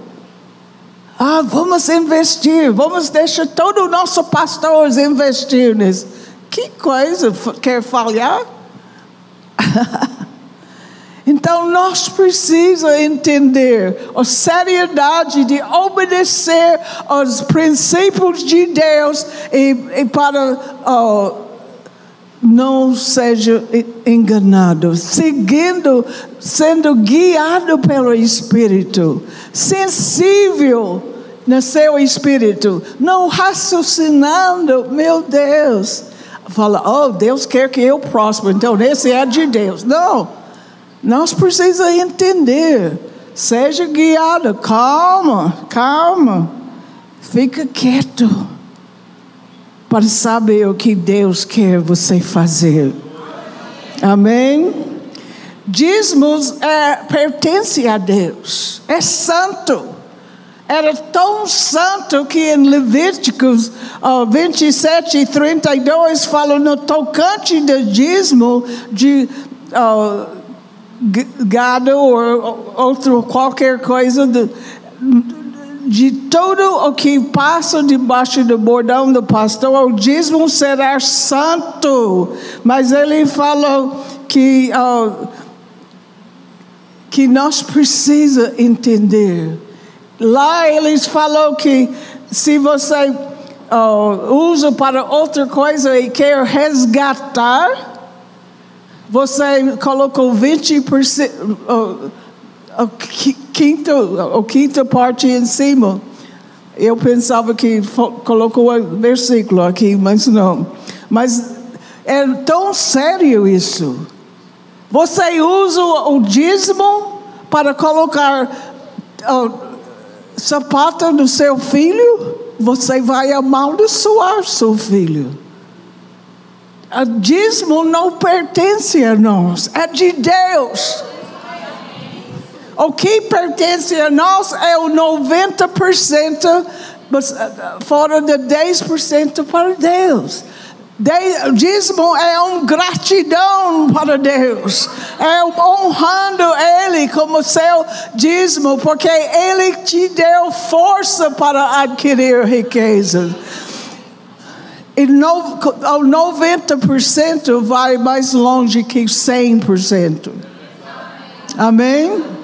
Ah, 1.20 1.42
vamos 1.44 1.88
investir, 1.90 2.72
vamos 2.72 3.10
deixar 3.10 3.46
todo 3.48 3.86
o 3.86 3.88
nosso 3.88 4.24
pastores 4.24 4.98
investir 4.98 5.76
nisso. 5.76 6.08
Que 6.50 6.70
coisa, 6.70 7.32
quer 7.62 7.82
falhar? 7.82 8.42
Então 11.26 11.70
nós 11.70 12.10
precisamos 12.10 13.00
entender 13.00 14.10
a 14.16 14.24
seriedade 14.24 15.46
de 15.46 15.62
obedecer 15.62 16.80
aos 17.08 17.42
princípios 17.42 18.44
de 18.44 18.66
Deus 18.66 19.26
e, 19.54 19.78
e 19.98 20.06
para 20.06 20.54
uh, 20.54 21.51
não 22.42 22.96
seja 22.96 23.64
enganado, 24.06 24.96
seguindo, 24.96 26.04
sendo 26.40 26.96
guiado 26.96 27.78
pelo 27.80 28.14
Espírito, 28.14 29.22
sensível 29.54 31.04
no 31.46 31.62
seu 31.62 32.00
espírito, 32.00 32.82
não 33.00 33.28
raciocinando, 33.28 34.88
meu 34.92 35.22
Deus. 35.22 36.06
Fala, 36.50 36.82
oh, 36.86 37.10
Deus 37.10 37.46
quer 37.46 37.70
que 37.70 37.82
eu 37.82 38.00
prospere, 38.00 38.54
então 38.56 38.80
esse 38.82 39.12
é 39.12 39.26
de 39.26 39.46
Deus. 39.46 39.84
Não. 39.84 40.28
Nós 41.04 41.34
precisamos 41.34 42.00
entender. 42.00 43.00
Seja 43.34 43.86
guiado, 43.86 44.54
calma, 44.56 45.54
calma. 45.70 46.52
Fica 47.22 47.66
quieto 47.66 48.30
para 49.92 50.04
saber 50.04 50.70
o 50.70 50.74
que 50.74 50.96
Deus 50.96 51.44
quer 51.44 51.78
você 51.78 52.22
fazer. 52.22 52.94
Amém? 54.02 54.74
Dízimos 55.68 56.62
é, 56.62 56.96
pertence 57.10 57.86
a 57.86 57.98
Deus, 57.98 58.82
é 58.88 59.02
santo. 59.02 59.90
Era 60.66 60.96
tão 60.96 61.46
santo 61.46 62.24
que 62.24 62.54
em 62.54 62.70
Levíticos 62.70 63.68
uh, 64.02 64.26
27 64.26 65.18
e 65.18 65.26
32 65.26 66.24
fala 66.24 66.58
no 66.58 66.78
tocante 66.78 67.60
do 67.60 67.84
dízimo 67.84 68.64
de. 68.90 69.28
Uh, 69.74 70.42
gado 71.46 71.98
ou 71.98 72.74
outro 72.76 73.24
qualquer 73.24 73.80
coisa 73.80 74.28
de, 74.28 74.48
de 75.92 76.10
tudo 76.10 76.64
o 76.88 76.94
que 76.94 77.20
passa 77.20 77.84
debaixo 77.84 78.46
do 78.46 78.58
bordão 78.58 79.12
do 79.12 79.22
pastor, 79.22 79.88
o 79.88 79.92
dízimo 79.92 80.48
será 80.48 80.98
santo. 81.02 82.30
Mas 82.64 82.94
ele 82.94 83.26
falou 83.26 84.00
que, 84.26 84.72
uh, 84.72 85.28
que 87.10 87.28
nós 87.28 87.62
precisamos 87.62 88.58
entender. 88.58 89.60
Lá 90.18 90.70
eles 90.70 91.06
falou 91.06 91.56
que 91.56 91.90
se 92.32 92.58
você 92.58 93.10
uh, 93.10 94.34
usa 94.34 94.72
para 94.72 95.04
outra 95.04 95.46
coisa 95.46 96.00
e 96.00 96.10
quer 96.10 96.42
resgatar, 96.46 98.14
você 99.10 99.76
colocou 99.76 100.34
20%, 100.34 101.30
o, 101.68 102.12
o, 102.78 102.88
quinto, 102.88 103.92
o 103.92 104.44
quinta 104.44 104.86
parte 104.86 105.28
em 105.28 105.46
cima. 105.46 106.02
Eu 106.78 106.96
pensava 106.96 107.54
que 107.54 107.82
colocou 108.24 108.74
o 108.74 108.98
versículo 108.98 109.62
aqui, 109.62 109.96
mas 109.96 110.28
não. 110.28 110.66
Mas 111.10 111.52
é 112.06 112.26
tão 112.28 112.74
sério 112.74 113.48
isso. 113.48 114.08
Você 114.90 115.42
usa 115.42 115.82
o 115.82 116.22
dízimo 116.22 117.22
para 117.50 117.74
colocar 117.74 118.50
o 119.28 119.52
sapato 120.38 121.12
do 121.14 121.28
seu 121.28 121.58
filho, 121.58 122.36
você 122.60 123.02
vai 123.02 123.32
amaldiçoar 123.32 124.44
seu 124.44 124.78
filho. 124.78 125.38
O 126.92 127.06
dízimo 127.20 127.84
não 127.84 128.14
pertence 128.14 129.04
a 129.04 129.16
nós, 129.16 129.70
é 129.74 129.88
de 129.88 130.12
Deus. 130.14 131.04
O 132.82 132.92
que 132.92 133.22
pertence 133.22 133.96
a 134.02 134.10
nós 134.10 134.52
é 134.54 134.76
o 134.76 134.90
90%, 134.90 136.66
fora 137.86 138.20
de 138.20 138.34
10% 138.34 139.46
para 139.46 139.76
Deus. 139.76 140.44
O 141.48 141.52
dízimo 141.52 142.18
é 142.18 142.42
um 142.42 142.66
gratidão 142.66 143.88
para 143.94 144.18
Deus, 144.18 144.90
é 145.20 145.44
honrando 145.62 146.44
Ele 146.86 147.08
como 147.10 147.44
seu 147.44 147.86
dízimo, 148.16 148.80
porque 148.80 149.08
Ele 149.08 149.76
te 149.84 150.10
deu 150.10 150.52
força 150.52 151.30
para 151.30 151.82
adquirir 151.82 152.46
riquezas. 152.46 153.32
E 154.98 155.06
no, 155.06 155.60
90% 155.60 157.62
vai 157.62 158.00
mais 158.00 158.34
longe 158.34 158.84
que 158.84 159.06
100%. 159.06 160.32
Amém? 161.60 162.41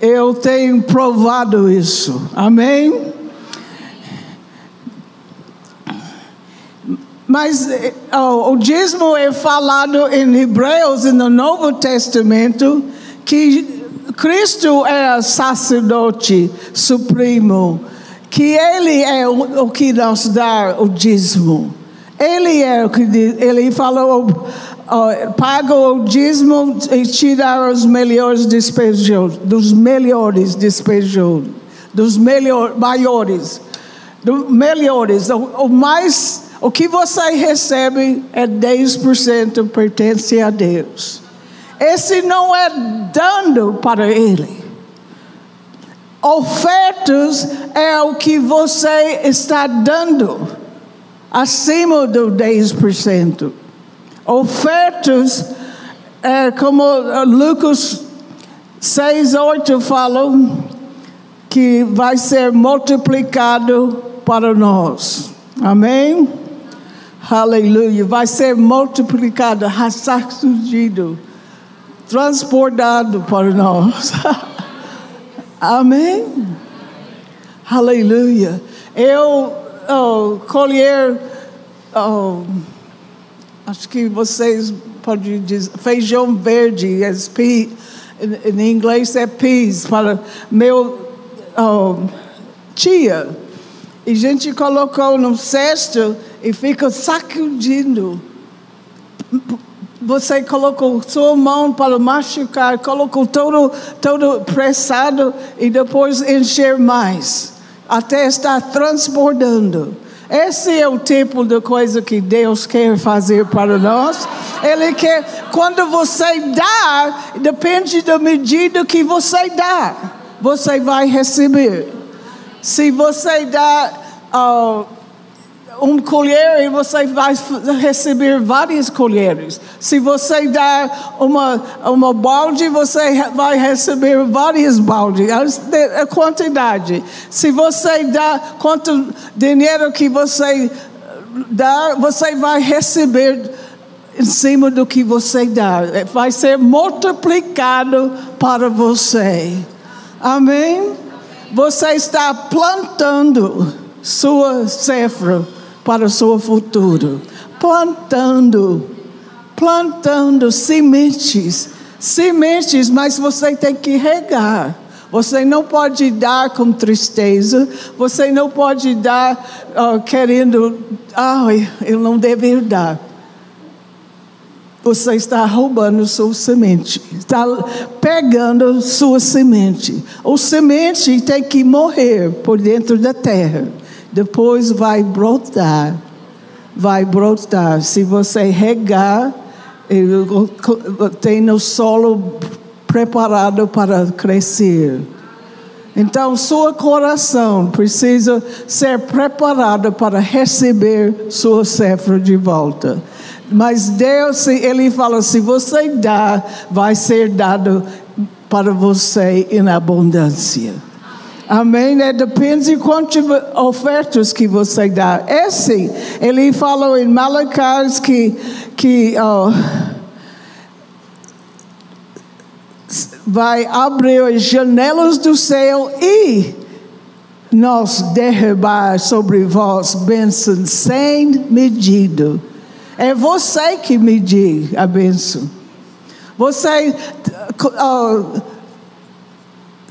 Eu 0.00 0.34
tenho 0.34 0.82
provado 0.82 1.70
isso. 1.70 2.30
Amém? 2.34 3.12
Mas 7.26 7.68
oh, 8.12 8.52
o 8.52 8.56
dízimo 8.56 9.16
é 9.16 9.32
falado 9.32 10.08
em 10.08 10.42
Hebreus, 10.42 11.04
no 11.04 11.28
Novo 11.28 11.72
Testamento, 11.72 12.84
que 13.24 13.84
Cristo 14.16 14.86
é 14.86 15.20
sacerdote 15.20 16.50
supremo 16.72 17.80
que 18.30 18.52
Ele 18.54 19.02
é 19.02 19.26
o, 19.26 19.64
o 19.64 19.70
que 19.70 19.92
nos 19.92 20.28
dá 20.28 20.76
o 20.78 20.88
dízimo. 20.88 21.74
Ele 22.18 22.62
é 22.62 22.84
o 22.84 22.90
que 22.90 23.02
ele 23.02 23.70
falou, 23.70 24.46
paga 25.36 25.74
o 25.74 26.04
dízimo 26.04 26.78
e 26.90 27.02
tira 27.02 27.68
os 27.70 27.84
melhores 27.84 28.46
despejos, 28.46 29.36
dos 29.38 29.72
melhores 29.72 30.54
despejos, 30.54 31.44
dos 31.92 32.16
melhor, 32.16 32.78
maiores, 32.78 33.60
dos 34.22 34.48
melhores. 34.50 35.28
O, 35.28 35.36
o, 35.36 35.68
mais, 35.68 36.44
o 36.60 36.70
que 36.70 36.86
você 36.86 37.32
recebe 37.32 38.24
é 38.32 38.46
10% 38.46 39.68
pertence 39.70 40.40
a 40.40 40.50
Deus. 40.50 41.20
Esse 41.80 42.22
não 42.22 42.54
é 42.54 42.70
dando 43.12 43.74
para 43.82 44.08
Ele. 44.08 44.64
Ofertas 46.22 47.48
é 47.74 48.00
o 48.02 48.14
que 48.14 48.38
você 48.38 49.20
está 49.24 49.66
dando, 49.66 50.48
acima 51.30 52.06
do 52.06 52.32
10%. 52.32 53.65
Ofertas 54.26 55.54
é 56.22 56.50
como 56.50 56.82
Lucas 57.24 58.04
6, 58.80 59.34
8 59.34 59.80
falam 59.80 60.64
que 61.48 61.84
vai 61.84 62.16
ser 62.16 62.50
multiplicado 62.52 64.02
para 64.24 64.52
nós. 64.52 65.30
Amém? 65.62 66.28
Aleluia. 67.30 68.04
Vai 68.04 68.26
ser 68.26 68.56
multiplicado, 68.56 69.66
ressarcido, 69.66 71.18
transportado 72.08 73.20
para 73.22 73.50
nós. 73.52 74.12
Amém? 75.60 76.46
Aleluia. 77.70 78.60
Eu 78.94 79.52
oh, 79.88 80.38
colher, 80.46 81.20
oh, 81.94 82.42
acho 83.66 83.88
que 83.88 84.08
vocês 84.08 84.72
podem 85.02 85.42
dizer, 85.42 85.70
feijão 85.78 86.36
verde, 86.36 87.00
em, 88.46 88.70
inglês 88.70 89.16
é 89.16 89.26
peas, 89.26 89.84
para 89.84 90.20
meu 90.50 91.10
oh, 91.58 91.96
tia. 92.74 93.28
E 94.06 94.12
a 94.12 94.14
gente 94.14 94.52
colocou 94.52 95.18
no 95.18 95.36
cesto 95.36 96.16
e 96.42 96.52
fica 96.52 96.90
sacudindo. 96.90 98.20
Você 100.00 100.42
colocou 100.42 101.02
sua 101.02 101.34
mão 101.34 101.72
para 101.72 101.98
machucar, 101.98 102.78
colocou 102.78 103.26
todo, 103.26 103.72
todo 104.00 104.42
pressado 104.42 105.34
e 105.58 105.68
depois 105.68 106.22
encher 106.22 106.78
mais, 106.78 107.54
até 107.88 108.28
estar 108.28 108.60
transbordando. 108.70 110.05
Esse 110.28 110.80
é 110.80 110.88
o 110.88 110.98
tipo 110.98 111.44
de 111.44 111.60
coisa 111.60 112.02
que 112.02 112.20
Deus 112.20 112.66
quer 112.66 112.98
fazer 112.98 113.46
para 113.46 113.78
nós. 113.78 114.26
Ele 114.62 114.92
quer, 114.94 115.24
quando 115.52 115.86
você 115.86 116.40
dá, 116.40 117.32
depende 117.36 118.02
da 118.02 118.18
medida 118.18 118.84
que 118.84 119.04
você 119.04 119.50
dá, 119.50 119.94
você 120.40 120.80
vai 120.80 121.06
receber. 121.06 121.92
Se 122.60 122.90
você 122.90 123.44
dá 123.44 123.92
uh, 124.34 124.95
um 125.80 125.98
colher 125.98 126.64
e 126.64 126.68
você 126.68 127.06
vai 127.06 127.34
receber 127.80 128.40
várias 128.40 128.88
colheres. 128.88 129.60
Se 129.78 129.98
você 129.98 130.48
dá 130.48 131.14
uma, 131.18 131.62
uma 131.84 132.12
balde, 132.12 132.68
você 132.68 133.22
vai 133.34 133.58
receber 133.58 134.24
várias 134.24 134.78
baldes. 134.78 135.28
A 135.30 136.06
quantidade. 136.06 137.02
Se 137.30 137.50
você 137.50 138.04
dá 138.04 138.40
quanto 138.58 139.14
dinheiro 139.34 139.92
que 139.92 140.08
você 140.08 140.70
dá, 141.50 141.94
você 141.98 142.34
vai 142.36 142.60
receber 142.60 143.50
em 144.18 144.24
cima 144.24 144.70
do 144.70 144.86
que 144.86 145.02
você 145.02 145.46
dá. 145.46 145.82
Vai 146.12 146.32
ser 146.32 146.56
multiplicado 146.56 148.12
para 148.38 148.68
você. 148.68 149.56
Amém? 150.20 150.92
Você 151.52 151.88
está 151.90 152.32
plantando 152.34 153.72
sua 154.02 154.66
cefra 154.68 155.55
para 155.86 156.04
o 156.04 156.10
seu 156.10 156.36
futuro. 156.36 157.22
Plantando, 157.60 158.84
plantando 159.54 160.50
sementes, 160.50 161.70
sementes, 162.00 162.90
mas 162.90 163.16
você 163.16 163.54
tem 163.54 163.74
que 163.74 163.96
regar. 163.96 164.76
Você 165.12 165.44
não 165.44 165.62
pode 165.62 166.10
dar 166.10 166.50
com 166.50 166.72
tristeza, 166.72 167.68
você 167.96 168.32
não 168.32 168.50
pode 168.50 168.96
dar 168.96 169.64
uh, 169.70 170.02
querendo, 170.02 170.76
ai, 171.14 171.70
ah, 171.80 171.84
eu 171.86 172.00
não 172.00 172.18
devo 172.18 172.60
dar. 172.62 173.00
Você 174.82 175.14
está 175.14 175.44
roubando 175.46 176.06
sua 176.06 176.34
semente, 176.34 177.00
está 177.16 177.44
pegando 178.00 178.82
sua 178.82 179.20
semente. 179.20 180.04
O 180.24 180.36
semente 180.36 181.20
tem 181.20 181.42
que 181.42 181.62
morrer 181.62 182.30
por 182.42 182.60
dentro 182.60 182.98
da 182.98 183.14
terra 183.14 183.68
depois 184.16 184.72
vai 184.72 185.02
brotar. 185.02 185.94
Vai 186.74 187.04
brotar. 187.04 187.82
Se 187.82 188.02
você 188.02 188.44
regar, 188.44 189.30
tem 191.20 191.42
no 191.42 191.60
solo 191.60 192.38
preparado 192.86 193.68
para 193.68 194.06
crescer. 194.06 195.02
Então, 195.94 196.34
seu 196.34 196.72
coração 196.72 197.66
precisa 197.66 198.42
ser 198.66 199.00
preparado 199.00 199.92
para 199.92 200.18
receber 200.18 201.26
sua 201.28 201.62
cefra 201.66 202.18
de 202.18 202.36
volta. 202.36 203.02
Mas 203.52 203.90
Deus, 203.90 204.46
Ele 204.46 204.90
fala: 204.90 205.20
se 205.20 205.40
você 205.40 205.90
dá, 205.90 206.42
vai 206.70 206.94
ser 206.94 207.28
dado 207.28 207.82
para 208.48 208.72
você 208.72 209.46
em 209.50 209.68
abundância. 209.68 210.72
Amém? 211.48 211.94
Né? 211.94 212.12
Depende 212.12 212.66
de 212.66 212.76
quantas 212.76 213.24
ofertas 213.54 214.32
que 214.32 214.48
você 214.48 214.88
dá. 214.88 215.24
Esse, 215.28 215.90
ele 216.20 216.52
falou 216.52 216.96
em 216.96 217.06
Malaquias 217.06 218.00
que, 218.00 218.34
que 218.76 219.14
oh, 219.20 219.52
vai 223.26 223.64
abrir 223.66 224.22
as 224.22 224.42
janelas 224.42 225.18
do 225.18 225.36
céu 225.36 225.90
e 226.00 226.54
nós 227.52 228.02
derrubar 228.12 228.98
sobre 228.98 229.44
vós 229.44 229.94
bênçãos 229.94 230.70
sem 230.70 231.46
medida. 231.48 232.40
É 232.98 233.14
você 233.14 233.76
que 233.76 233.96
medir 233.98 234.76
a 234.76 234.86
bênção. 234.86 235.48
Você. 236.36 236.94
Oh, 237.80 238.55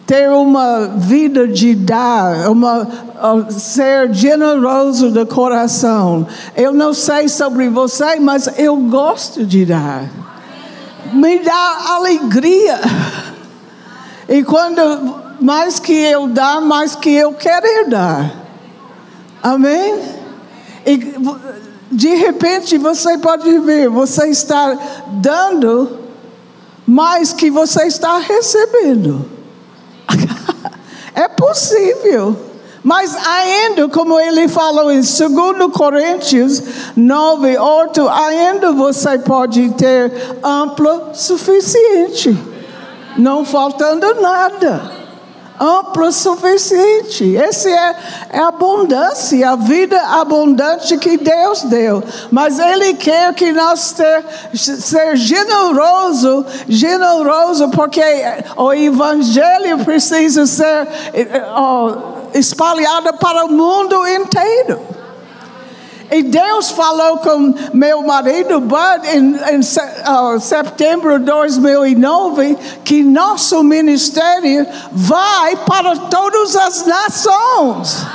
ter 0.05 0.29
uma 0.29 0.87
vida 0.87 1.47
de 1.47 1.73
dar, 1.73 2.51
uma, 2.51 2.83
uh, 2.83 3.51
ser 3.51 4.13
generoso 4.13 5.09
de 5.09 5.25
coração. 5.25 6.27
Eu 6.55 6.71
não 6.71 6.93
sei 6.93 7.27
sobre 7.27 7.69
você, 7.69 8.19
mas 8.19 8.47
eu 8.59 8.77
gosto 8.77 9.45
de 9.45 9.65
dar. 9.65 10.07
Me 11.11 11.39
dá 11.39 11.95
alegria. 11.95 12.79
E 14.29 14.43
quando 14.43 15.15
mais 15.39 15.79
que 15.79 15.93
eu 15.93 16.27
dar, 16.27 16.61
mais 16.61 16.95
que 16.95 17.09
eu 17.09 17.33
querer 17.33 17.87
dar. 17.89 18.31
Amém? 19.41 20.01
E 20.85 21.15
de 21.91 22.15
repente 22.15 22.77
você 22.77 23.17
pode 23.17 23.57
ver, 23.59 23.89
você 23.89 24.27
está 24.27 24.77
dando 25.13 25.99
mais 26.85 27.33
que 27.33 27.49
você 27.49 27.83
está 27.83 28.19
recebendo. 28.19 29.34
É 31.15 31.27
possível. 31.27 32.35
Mas 32.83 33.15
ainda, 33.15 33.89
como 33.89 34.19
ele 34.19 34.47
falou 34.47 34.91
em 34.91 35.01
2 35.01 35.71
Coríntios 35.73 36.61
9, 36.95 37.57
8, 37.57 38.07
ainda 38.09 38.71
você 38.73 39.17
pode 39.17 39.69
ter 39.71 40.11
amplo 40.43 41.09
suficiente, 41.13 42.37
não 43.17 43.43
faltando 43.43 44.21
nada 44.21 44.94
amplo 45.59 46.11
suficiente. 46.11 47.35
Essa 47.37 47.69
é, 47.69 47.95
é 48.29 48.39
a 48.39 48.47
abundância, 48.47 49.49
a 49.49 49.55
vida 49.55 49.99
abundante 50.01 50.97
que 50.97 51.17
Deus 51.17 51.63
deu. 51.63 52.03
Mas 52.31 52.59
Ele 52.59 52.93
quer 52.93 53.33
que 53.33 53.51
nós 53.51 53.93
ter, 53.93 54.25
ser 54.53 55.15
generoso, 55.15 56.45
generoso, 56.67 57.69
porque 57.69 58.01
o 58.55 58.73
Evangelho 58.73 59.83
precisa 59.83 60.45
ser 60.45 60.87
oh, 61.57 62.37
espalhado 62.37 63.13
para 63.13 63.45
o 63.45 63.49
mundo 63.49 64.07
inteiro. 64.07 64.94
E 66.11 66.21
Deus 66.21 66.69
falou 66.69 67.17
com 67.17 67.53
meu 67.73 68.03
marido 68.03 68.59
Bud 68.59 69.07
em, 69.07 69.35
em 69.55 69.59
uh, 69.59 70.39
setembro 70.39 71.17
de 71.17 71.25
2009 71.25 72.55
que 72.83 73.03
nosso 73.03 73.63
ministério 73.63 74.67
vai 74.91 75.55
para 75.57 75.97
todas 75.97 76.55
as 76.55 76.85
nações. 76.85 78.05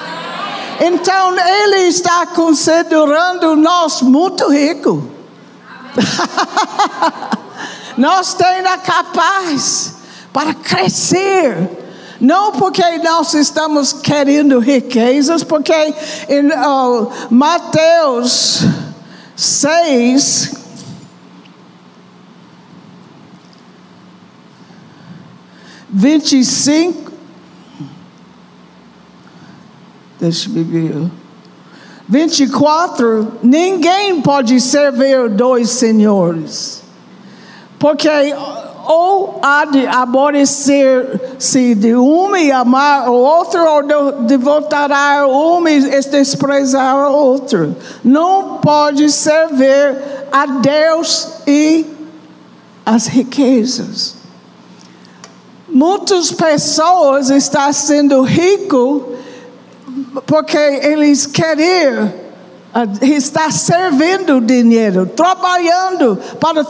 Então 0.81 1.37
ele 1.37 1.89
está 1.89 2.27
considerando 2.27 3.57
nós 3.57 4.03
muito 4.03 4.49
ricos. 4.49 5.03
nós 7.99 8.35
temos 8.35 8.71
a 8.71 8.79
capaz 8.79 9.95
para 10.33 10.55
crescer 10.55 11.80
não 12.21 12.53
porque 12.53 12.99
nós 12.99 13.33
estamos 13.33 13.93
querendo 13.93 14.59
riquezas, 14.59 15.43
porque 15.43 15.73
em 16.29 16.47
uh, 16.49 17.11
Mateus 17.31 18.63
6, 19.35 20.53
vinte 25.89 26.39
e 26.39 26.45
cinco, 26.45 27.11
deixa 30.21 30.51
eu 30.51 30.65
ver, 30.65 31.11
vinte 32.07 32.41
e 32.41 32.49
quatro, 32.49 33.33
ninguém 33.43 34.21
pode 34.21 34.61
servir 34.61 35.31
dois 35.31 35.71
senhores, 35.71 36.83
porque 37.79 38.09
ou 38.93 39.39
há 39.41 39.65
de 39.67 39.87
aborrecer-se 39.87 41.77
de 41.77 41.95
um 41.95 42.35
e 42.35 42.51
amar 42.51 43.09
o 43.09 43.15
outro, 43.15 43.65
ou 43.65 44.23
de 44.23 44.37
voltar 44.37 44.91
a 44.91 45.29
um 45.29 45.69
e 45.69 45.81
desprezar 46.11 46.97
o 46.97 47.13
outro. 47.13 47.77
Não 48.03 48.59
pode 48.59 49.09
servir 49.13 49.97
a 50.33 50.45
Deus 50.45 51.29
e 51.47 51.87
as 52.85 53.07
riquezas. 53.07 54.17
Muitas 55.69 56.33
pessoas 56.33 57.31
estão 57.31 57.73
sendo 57.73 58.23
ricos 58.23 59.03
porque 60.27 60.59
eles 60.59 61.27
querem 61.27 62.13
está 63.03 63.51
servindo 63.51 64.41
dinheiro, 64.41 65.07
trabalhando 65.07 66.17
para 66.39 66.65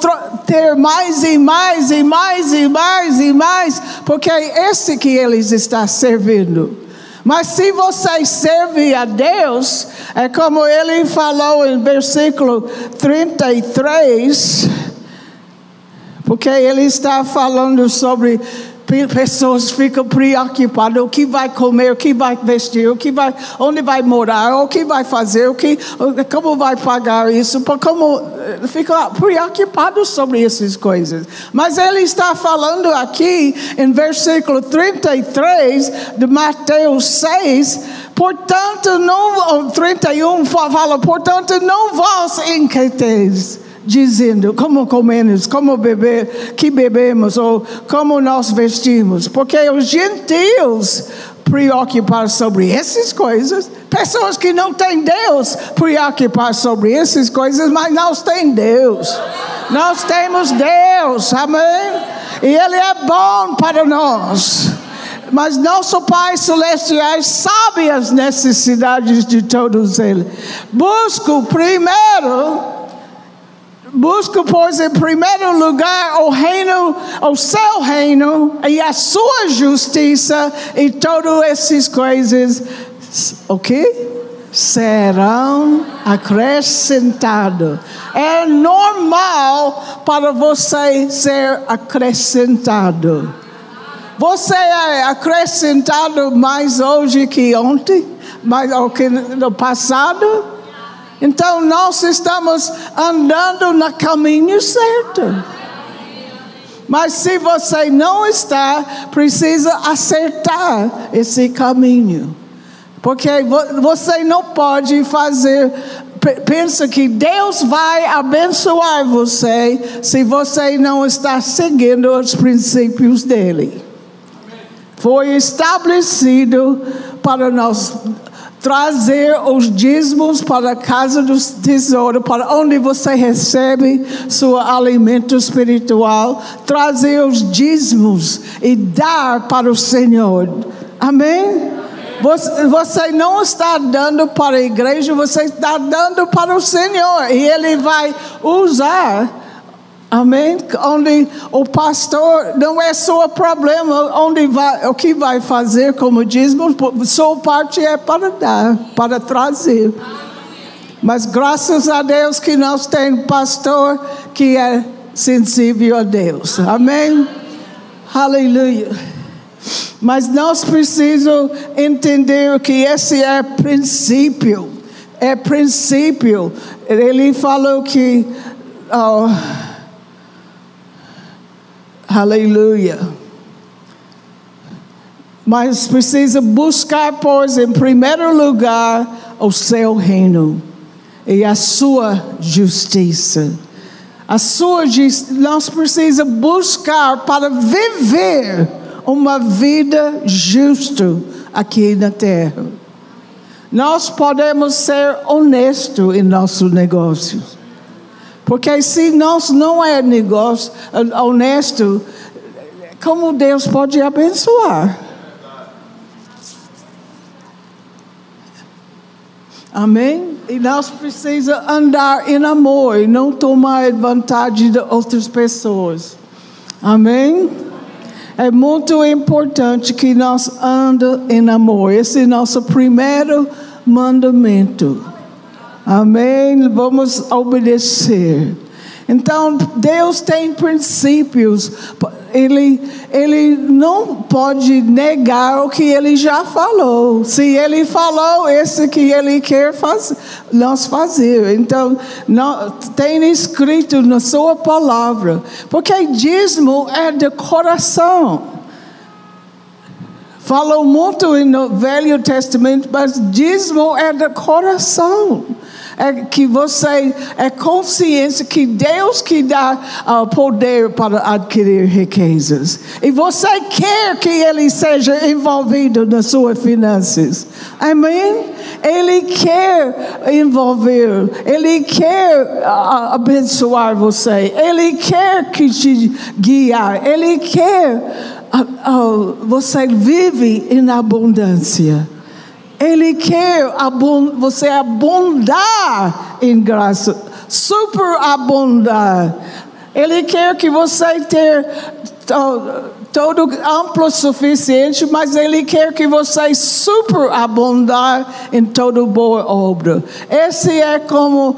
ter 0.47 0.75
mais 0.75 1.23
e 1.23 1.37
mais 1.37 1.91
e 1.91 2.03
mais 2.03 2.53
e 2.53 2.69
mais 2.69 3.21
e 3.21 3.33
mais, 3.33 3.83
porque 4.05 4.31
é 4.31 4.71
esse 4.71 4.97
que 4.97 5.11
eles 5.11 5.53
estão 5.53 5.87
servindo. 5.87 6.79
Mas 7.23 7.49
se 7.49 7.71
você 7.73 8.25
serve 8.25 8.95
a 8.95 9.05
Deus, 9.05 9.87
é 10.15 10.29
como 10.29 10.67
ele 10.67 11.05
falou 11.05 11.67
em 11.67 11.83
versículo 11.83 12.63
33, 12.99 14.69
porque 16.25 16.49
ele 16.49 16.83
está 16.83 17.23
falando 17.25 17.91
sobre 17.91 18.41
pessoas 19.13 19.71
ficam 19.71 20.05
preocupadas 20.05 21.03
o 21.03 21.09
que 21.09 21.25
vai 21.25 21.49
comer, 21.49 21.93
o 21.93 21.97
que 21.97 22.13
vai 22.13 22.37
vestir, 22.43 22.89
o 22.89 22.97
que 22.97 23.13
vai, 23.13 23.33
onde 23.59 23.83
vai 23.83 24.03
morar, 24.03 24.57
o 24.57 24.69
que 24.69 24.85
vai 24.85 25.05
fazer, 25.05 25.49
o 25.49 25.55
que, 25.55 25.79
como 26.31 26.57
vai 26.57 26.77
pagar 26.77 27.33
isso, 27.33 27.63
como 27.81 28.21
ficam 28.67 29.11
preocupados 29.13 30.09
sobre 30.09 30.45
essas 30.45 30.77
coisas. 30.77 31.27
Mas 31.53 31.79
ele 31.79 32.01
está 32.01 32.35
falando 32.35 32.87
aqui 32.89 33.55
em 33.79 33.93
versículo 33.93 34.61
33 34.61 35.93
de 36.17 36.27
Mateus 36.27 37.05
6, 37.07 37.81
portanto 38.15 38.99
não 38.99 39.71
31 39.71 40.45
fala, 40.45 40.99
portanto 40.99 41.61
não 41.61 41.95
vós 41.95 42.39
inquieteis 42.49 43.70
dizendo 43.85 44.53
como 44.53 44.87
comemos, 44.87 45.47
como 45.47 45.77
beber, 45.77 46.55
que 46.57 46.71
bebemos 46.71 47.37
ou 47.37 47.65
como 47.89 48.21
nós 48.21 48.51
vestimos, 48.51 49.27
porque 49.27 49.71
os 49.71 49.87
gentios 49.87 51.05
preocupar 51.45 52.29
sobre 52.29 52.71
essas 52.71 53.13
coisas, 53.13 53.69
pessoas 53.91 54.37
que 54.37 54.53
não 54.53 54.73
têm 54.73 55.03
Deus 55.03 55.57
preocupar 55.75 56.55
sobre 56.55 56.93
essas 56.93 57.29
coisas, 57.29 57.69
mas 57.71 57.93
nós 57.93 58.23
temos 58.23 58.55
Deus. 58.55 59.19
Nós 59.71 60.05
temos 60.05 60.53
Deus, 60.53 61.33
amém? 61.35 61.61
E 62.43 62.47
Ele 62.47 62.77
é 62.77 62.95
bom 63.07 63.57
para 63.57 63.85
nós. 63.85 64.71
Mas 65.33 65.57
nosso 65.57 66.01
Pai 66.03 66.37
Celestial 66.37 67.23
sabe 67.23 67.89
as 67.89 68.11
necessidades 68.11 69.25
de 69.25 69.43
todos 69.43 69.99
eles. 69.99 70.27
Busco 70.73 71.45
primeiro 71.45 72.81
Busca, 73.93 74.45
pois, 74.45 74.79
em 74.79 74.91
primeiro 74.91 75.59
lugar 75.59 76.23
o 76.23 76.31
reino, 76.31 76.95
o 77.23 77.35
seu 77.35 77.81
reino 77.81 78.57
e 78.69 78.81
a 78.81 78.93
sua 78.93 79.49
justiça, 79.49 80.53
e 80.77 80.91
todas 80.93 81.43
essas 81.43 81.89
coisas, 81.89 82.63
o 83.49 83.59
que? 83.59 84.09
Serão 84.53 85.85
acrescentadas. 86.05 87.81
É 88.15 88.47
normal 88.47 90.03
para 90.05 90.33
você 90.33 91.11
ser 91.11 91.61
acrescentado. 91.67 93.35
Você 94.19 94.55
é 94.55 95.03
acrescentado 95.05 96.31
mais 96.31 96.79
hoje 96.79 97.27
que 97.27 97.57
ontem, 97.57 98.07
mais 98.43 98.71
do 98.71 98.91
que 98.91 99.09
no 99.09 99.51
passado? 99.51 100.50
Então 101.21 101.61
nós 101.61 102.03
estamos 102.03 102.73
andando 102.97 103.73
no 103.73 103.93
caminho 103.93 104.61
certo. 104.61 105.23
Mas 106.89 107.13
se 107.13 107.39
você 107.39 107.91
não 107.91 108.27
está, 108.27 109.09
precisa 109.11 109.73
acertar 109.91 110.91
esse 111.13 111.51
caminho. 111.51 112.35
Porque 113.01 113.29
você 113.81 114.25
não 114.25 114.45
pode 114.45 115.05
fazer 115.05 115.73
pensa 116.45 116.87
que 116.87 117.09
Deus 117.09 117.63
vai 117.63 118.05
abençoar 118.05 119.07
você 119.07 120.01
se 120.03 120.23
você 120.23 120.77
não 120.77 121.07
está 121.07 121.41
seguindo 121.41 122.11
os 122.13 122.35
princípios 122.35 123.25
dele. 123.25 123.83
Foi 124.97 125.29
estabelecido 125.35 126.83
para 127.23 127.51
nós 127.51 127.95
trazer 128.61 129.41
os 129.41 129.75
dízimos 129.75 130.43
para 130.43 130.73
a 130.73 130.77
casa 130.77 131.23
do 131.23 131.39
tesouro, 131.63 132.21
para 132.21 132.55
onde 132.55 132.79
você 132.79 133.15
recebe 133.15 134.07
seu 134.29 134.59
alimento 134.59 135.35
espiritual, 135.35 136.43
trazer 136.67 137.25
os 137.25 137.51
dízimos 137.51 138.41
e 138.63 138.77
dar 138.77 139.49
para 139.49 139.71
o 139.71 139.77
Senhor. 139.77 140.49
Amém? 140.99 141.71
Você, 142.21 142.67
você 142.67 143.13
não 143.13 143.41
está 143.41 143.79
dando 143.79 144.29
para 144.29 144.59
a 144.59 144.63
igreja, 144.63 145.15
você 145.15 145.45
está 145.45 145.79
dando 145.79 146.27
para 146.27 146.55
o 146.55 146.61
Senhor 146.61 147.31
e 147.31 147.49
Ele 147.49 147.77
vai 147.77 148.15
usar 148.43 149.40
Amém? 150.11 150.59
Onde 150.85 151.29
o 151.53 151.65
pastor 151.65 152.57
não 152.57 152.83
é 152.83 152.93
só 152.93 153.29
problema, 153.29 154.19
onde 154.21 154.47
vai, 154.49 154.89
o 154.89 154.95
que 154.95 155.15
vai 155.15 155.41
fazer, 155.41 155.93
como 155.93 156.25
diz, 156.25 156.57
sua 157.05 157.37
parte 157.37 157.85
é 157.85 157.97
para 157.97 158.31
dar, 158.31 158.77
para 158.97 159.21
trazer. 159.21 159.95
Mas 161.01 161.27
graças 161.27 161.89
a 161.89 162.03
Deus 162.03 162.41
que 162.41 162.57
nós 162.57 162.87
temos 162.87 163.25
pastor 163.27 164.01
que 164.35 164.57
é 164.57 164.85
sensível 165.15 165.97
a 165.97 166.03
Deus. 166.03 166.59
Amém? 166.59 167.27
Aleluia. 168.13 168.91
Mas 170.01 170.29
nós 170.29 170.65
precisamos 170.65 171.53
entender 171.77 172.59
que 172.61 172.85
esse 172.85 173.23
é 173.23 173.43
princípio. 173.43 174.69
É 175.21 175.37
princípio. 175.37 176.53
Ele 176.89 177.33
falou 177.33 177.83
que. 177.83 178.27
Oh, 178.93 179.70
Aleluia. 182.13 182.99
Mas 185.47 185.87
precisa 185.87 186.41
buscar, 186.41 187.13
pois, 187.13 187.57
em 187.57 187.71
primeiro 187.71 188.37
lugar, 188.37 189.37
o 189.39 189.53
seu 189.53 189.95
reino 189.95 190.61
e 191.25 191.45
a 191.45 191.55
sua 191.55 192.21
justiça. 192.41 193.53
A 194.27 194.39
sua 194.39 194.87
nós 195.31 195.71
precisamos 195.71 196.35
buscar 196.35 197.19
para 197.19 197.49
viver 197.49 198.69
uma 199.07 199.39
vida 199.39 200.23
justa 200.25 201.17
aqui 201.55 201.95
na 201.95 202.11
terra. 202.11 202.67
Nós 203.71 204.11
podemos 204.11 204.75
ser 204.75 205.17
honestos 205.27 206.17
em 206.17 206.23
nossos 206.23 206.73
negócios. 206.73 207.60
Porque 208.51 208.83
se 208.83 209.13
nós 209.13 209.51
não 209.51 209.85
é 209.85 210.03
negócio 210.03 210.73
honesto, 211.23 212.03
como 213.01 213.33
Deus 213.33 213.65
pode 213.65 214.03
abençoar? 214.03 214.99
Amém? 219.73 220.37
E 220.49 220.59
nós 220.59 220.91
precisamos 220.91 221.65
andar 221.71 222.29
em 222.29 222.45
amor 222.45 222.99
e 222.99 223.07
não 223.07 223.31
tomar 223.31 223.93
vantagem 223.93 224.73
de 224.73 224.81
outras 224.81 225.29
pessoas. 225.29 226.19
Amém? 226.83 227.49
É 228.37 228.51
muito 228.51 229.05
importante 229.05 229.95
que 229.95 230.13
nós 230.13 230.61
andemos 230.61 231.21
em 231.31 231.49
amor. 231.49 231.93
Esse 231.93 232.23
é 232.23 232.27
nosso 232.27 232.63
primeiro 232.63 233.47
mandamento. 233.87 235.20
Amém? 235.85 236.69
Vamos 236.69 237.31
obedecer. 237.31 238.55
Então, 239.11 239.59
Deus 239.75 240.21
tem 240.21 240.53
princípios. 240.53 241.73
Ele, 242.33 242.81
ele 243.11 243.57
não 243.57 244.23
pode 244.23 244.81
negar 244.81 245.65
o 245.65 245.69
que 245.69 245.83
ele 245.83 246.15
já 246.15 246.45
falou. 246.45 247.25
Se 247.25 247.57
ele 247.57 247.85
falou, 247.85 248.49
esse 248.49 248.87
que 248.87 249.11
ele 249.11 249.41
quer 249.41 249.73
faz, 249.75 250.15
nós 250.53 250.87
fazer. 250.87 251.59
Então, 251.59 251.99
não, 252.29 252.71
tem 252.95 253.29
escrito 253.29 254.01
na 254.01 254.21
sua 254.21 254.55
palavra. 254.55 255.43
Porque 255.69 256.07
dízimo 256.07 256.89
é 256.89 257.11
de 257.11 257.31
coração. 257.31 258.43
Falou 260.39 260.85
muito 260.85 261.45
no 261.45 261.69
Velho 261.69 262.21
Testamento, 262.23 262.89
mas 262.93 263.21
dízimo 263.31 263.97
é 263.97 264.13
do 264.13 264.31
coração. 264.31 265.45
É 266.03 266.13
que 266.25 266.47
você 266.47 267.15
é 267.37 267.51
consciência 267.51 268.43
que 268.43 268.65
Deus 268.65 269.21
que 269.21 269.43
dá 269.43 269.79
uh, 270.07 270.27
poder 270.35 270.89
para 270.91 271.35
adquirir 271.35 271.85
riquezas. 271.85 272.81
E 273.03 273.11
você 273.11 273.49
quer 273.69 274.17
que 274.17 274.31
Ele 274.31 274.71
seja 274.71 275.29
envolvido 275.29 276.07
nas 276.07 276.27
suas 276.27 276.59
finanças. 276.59 277.47
Amém? 277.79 278.47
Ele 278.83 279.23
quer 279.23 280.23
envolver, 280.33 281.31
Ele 281.45 281.81
quer 281.81 282.63
uh, 282.63 283.13
abençoar 283.13 283.95
você, 283.95 284.55
Ele 284.57 284.95
quer 284.95 285.51
que 285.51 285.69
te 285.69 286.11
guiar, 286.39 287.07
Ele 287.07 287.39
quer 287.39 288.41
você 289.43 289.87
vive 289.87 290.67
em 290.71 290.89
abundância. 290.91 292.09
Ele 292.81 293.13
quer 293.15 293.71
você 294.37 294.67
abundar 294.69 296.39
em 296.41 296.59
graça, 296.59 297.15
superabundar. 297.47 299.35
Ele 299.95 300.23
quer 300.23 300.57
que 300.57 300.71
você 300.71 301.21
ter, 301.21 301.67
todo 303.13 303.51
amplo 303.65 304.11
suficiente, 304.11 305.07
mas 305.07 305.35
Ele 305.35 305.65
quer 305.65 305.93
que 305.93 306.07
você 306.07 306.55
superabundar 306.55 308.49
em 308.53 308.65
toda 308.65 309.05
boa 309.05 309.45
obra. 309.47 310.03
Esse 310.29 310.71
é 310.71 310.99
como 310.99 311.57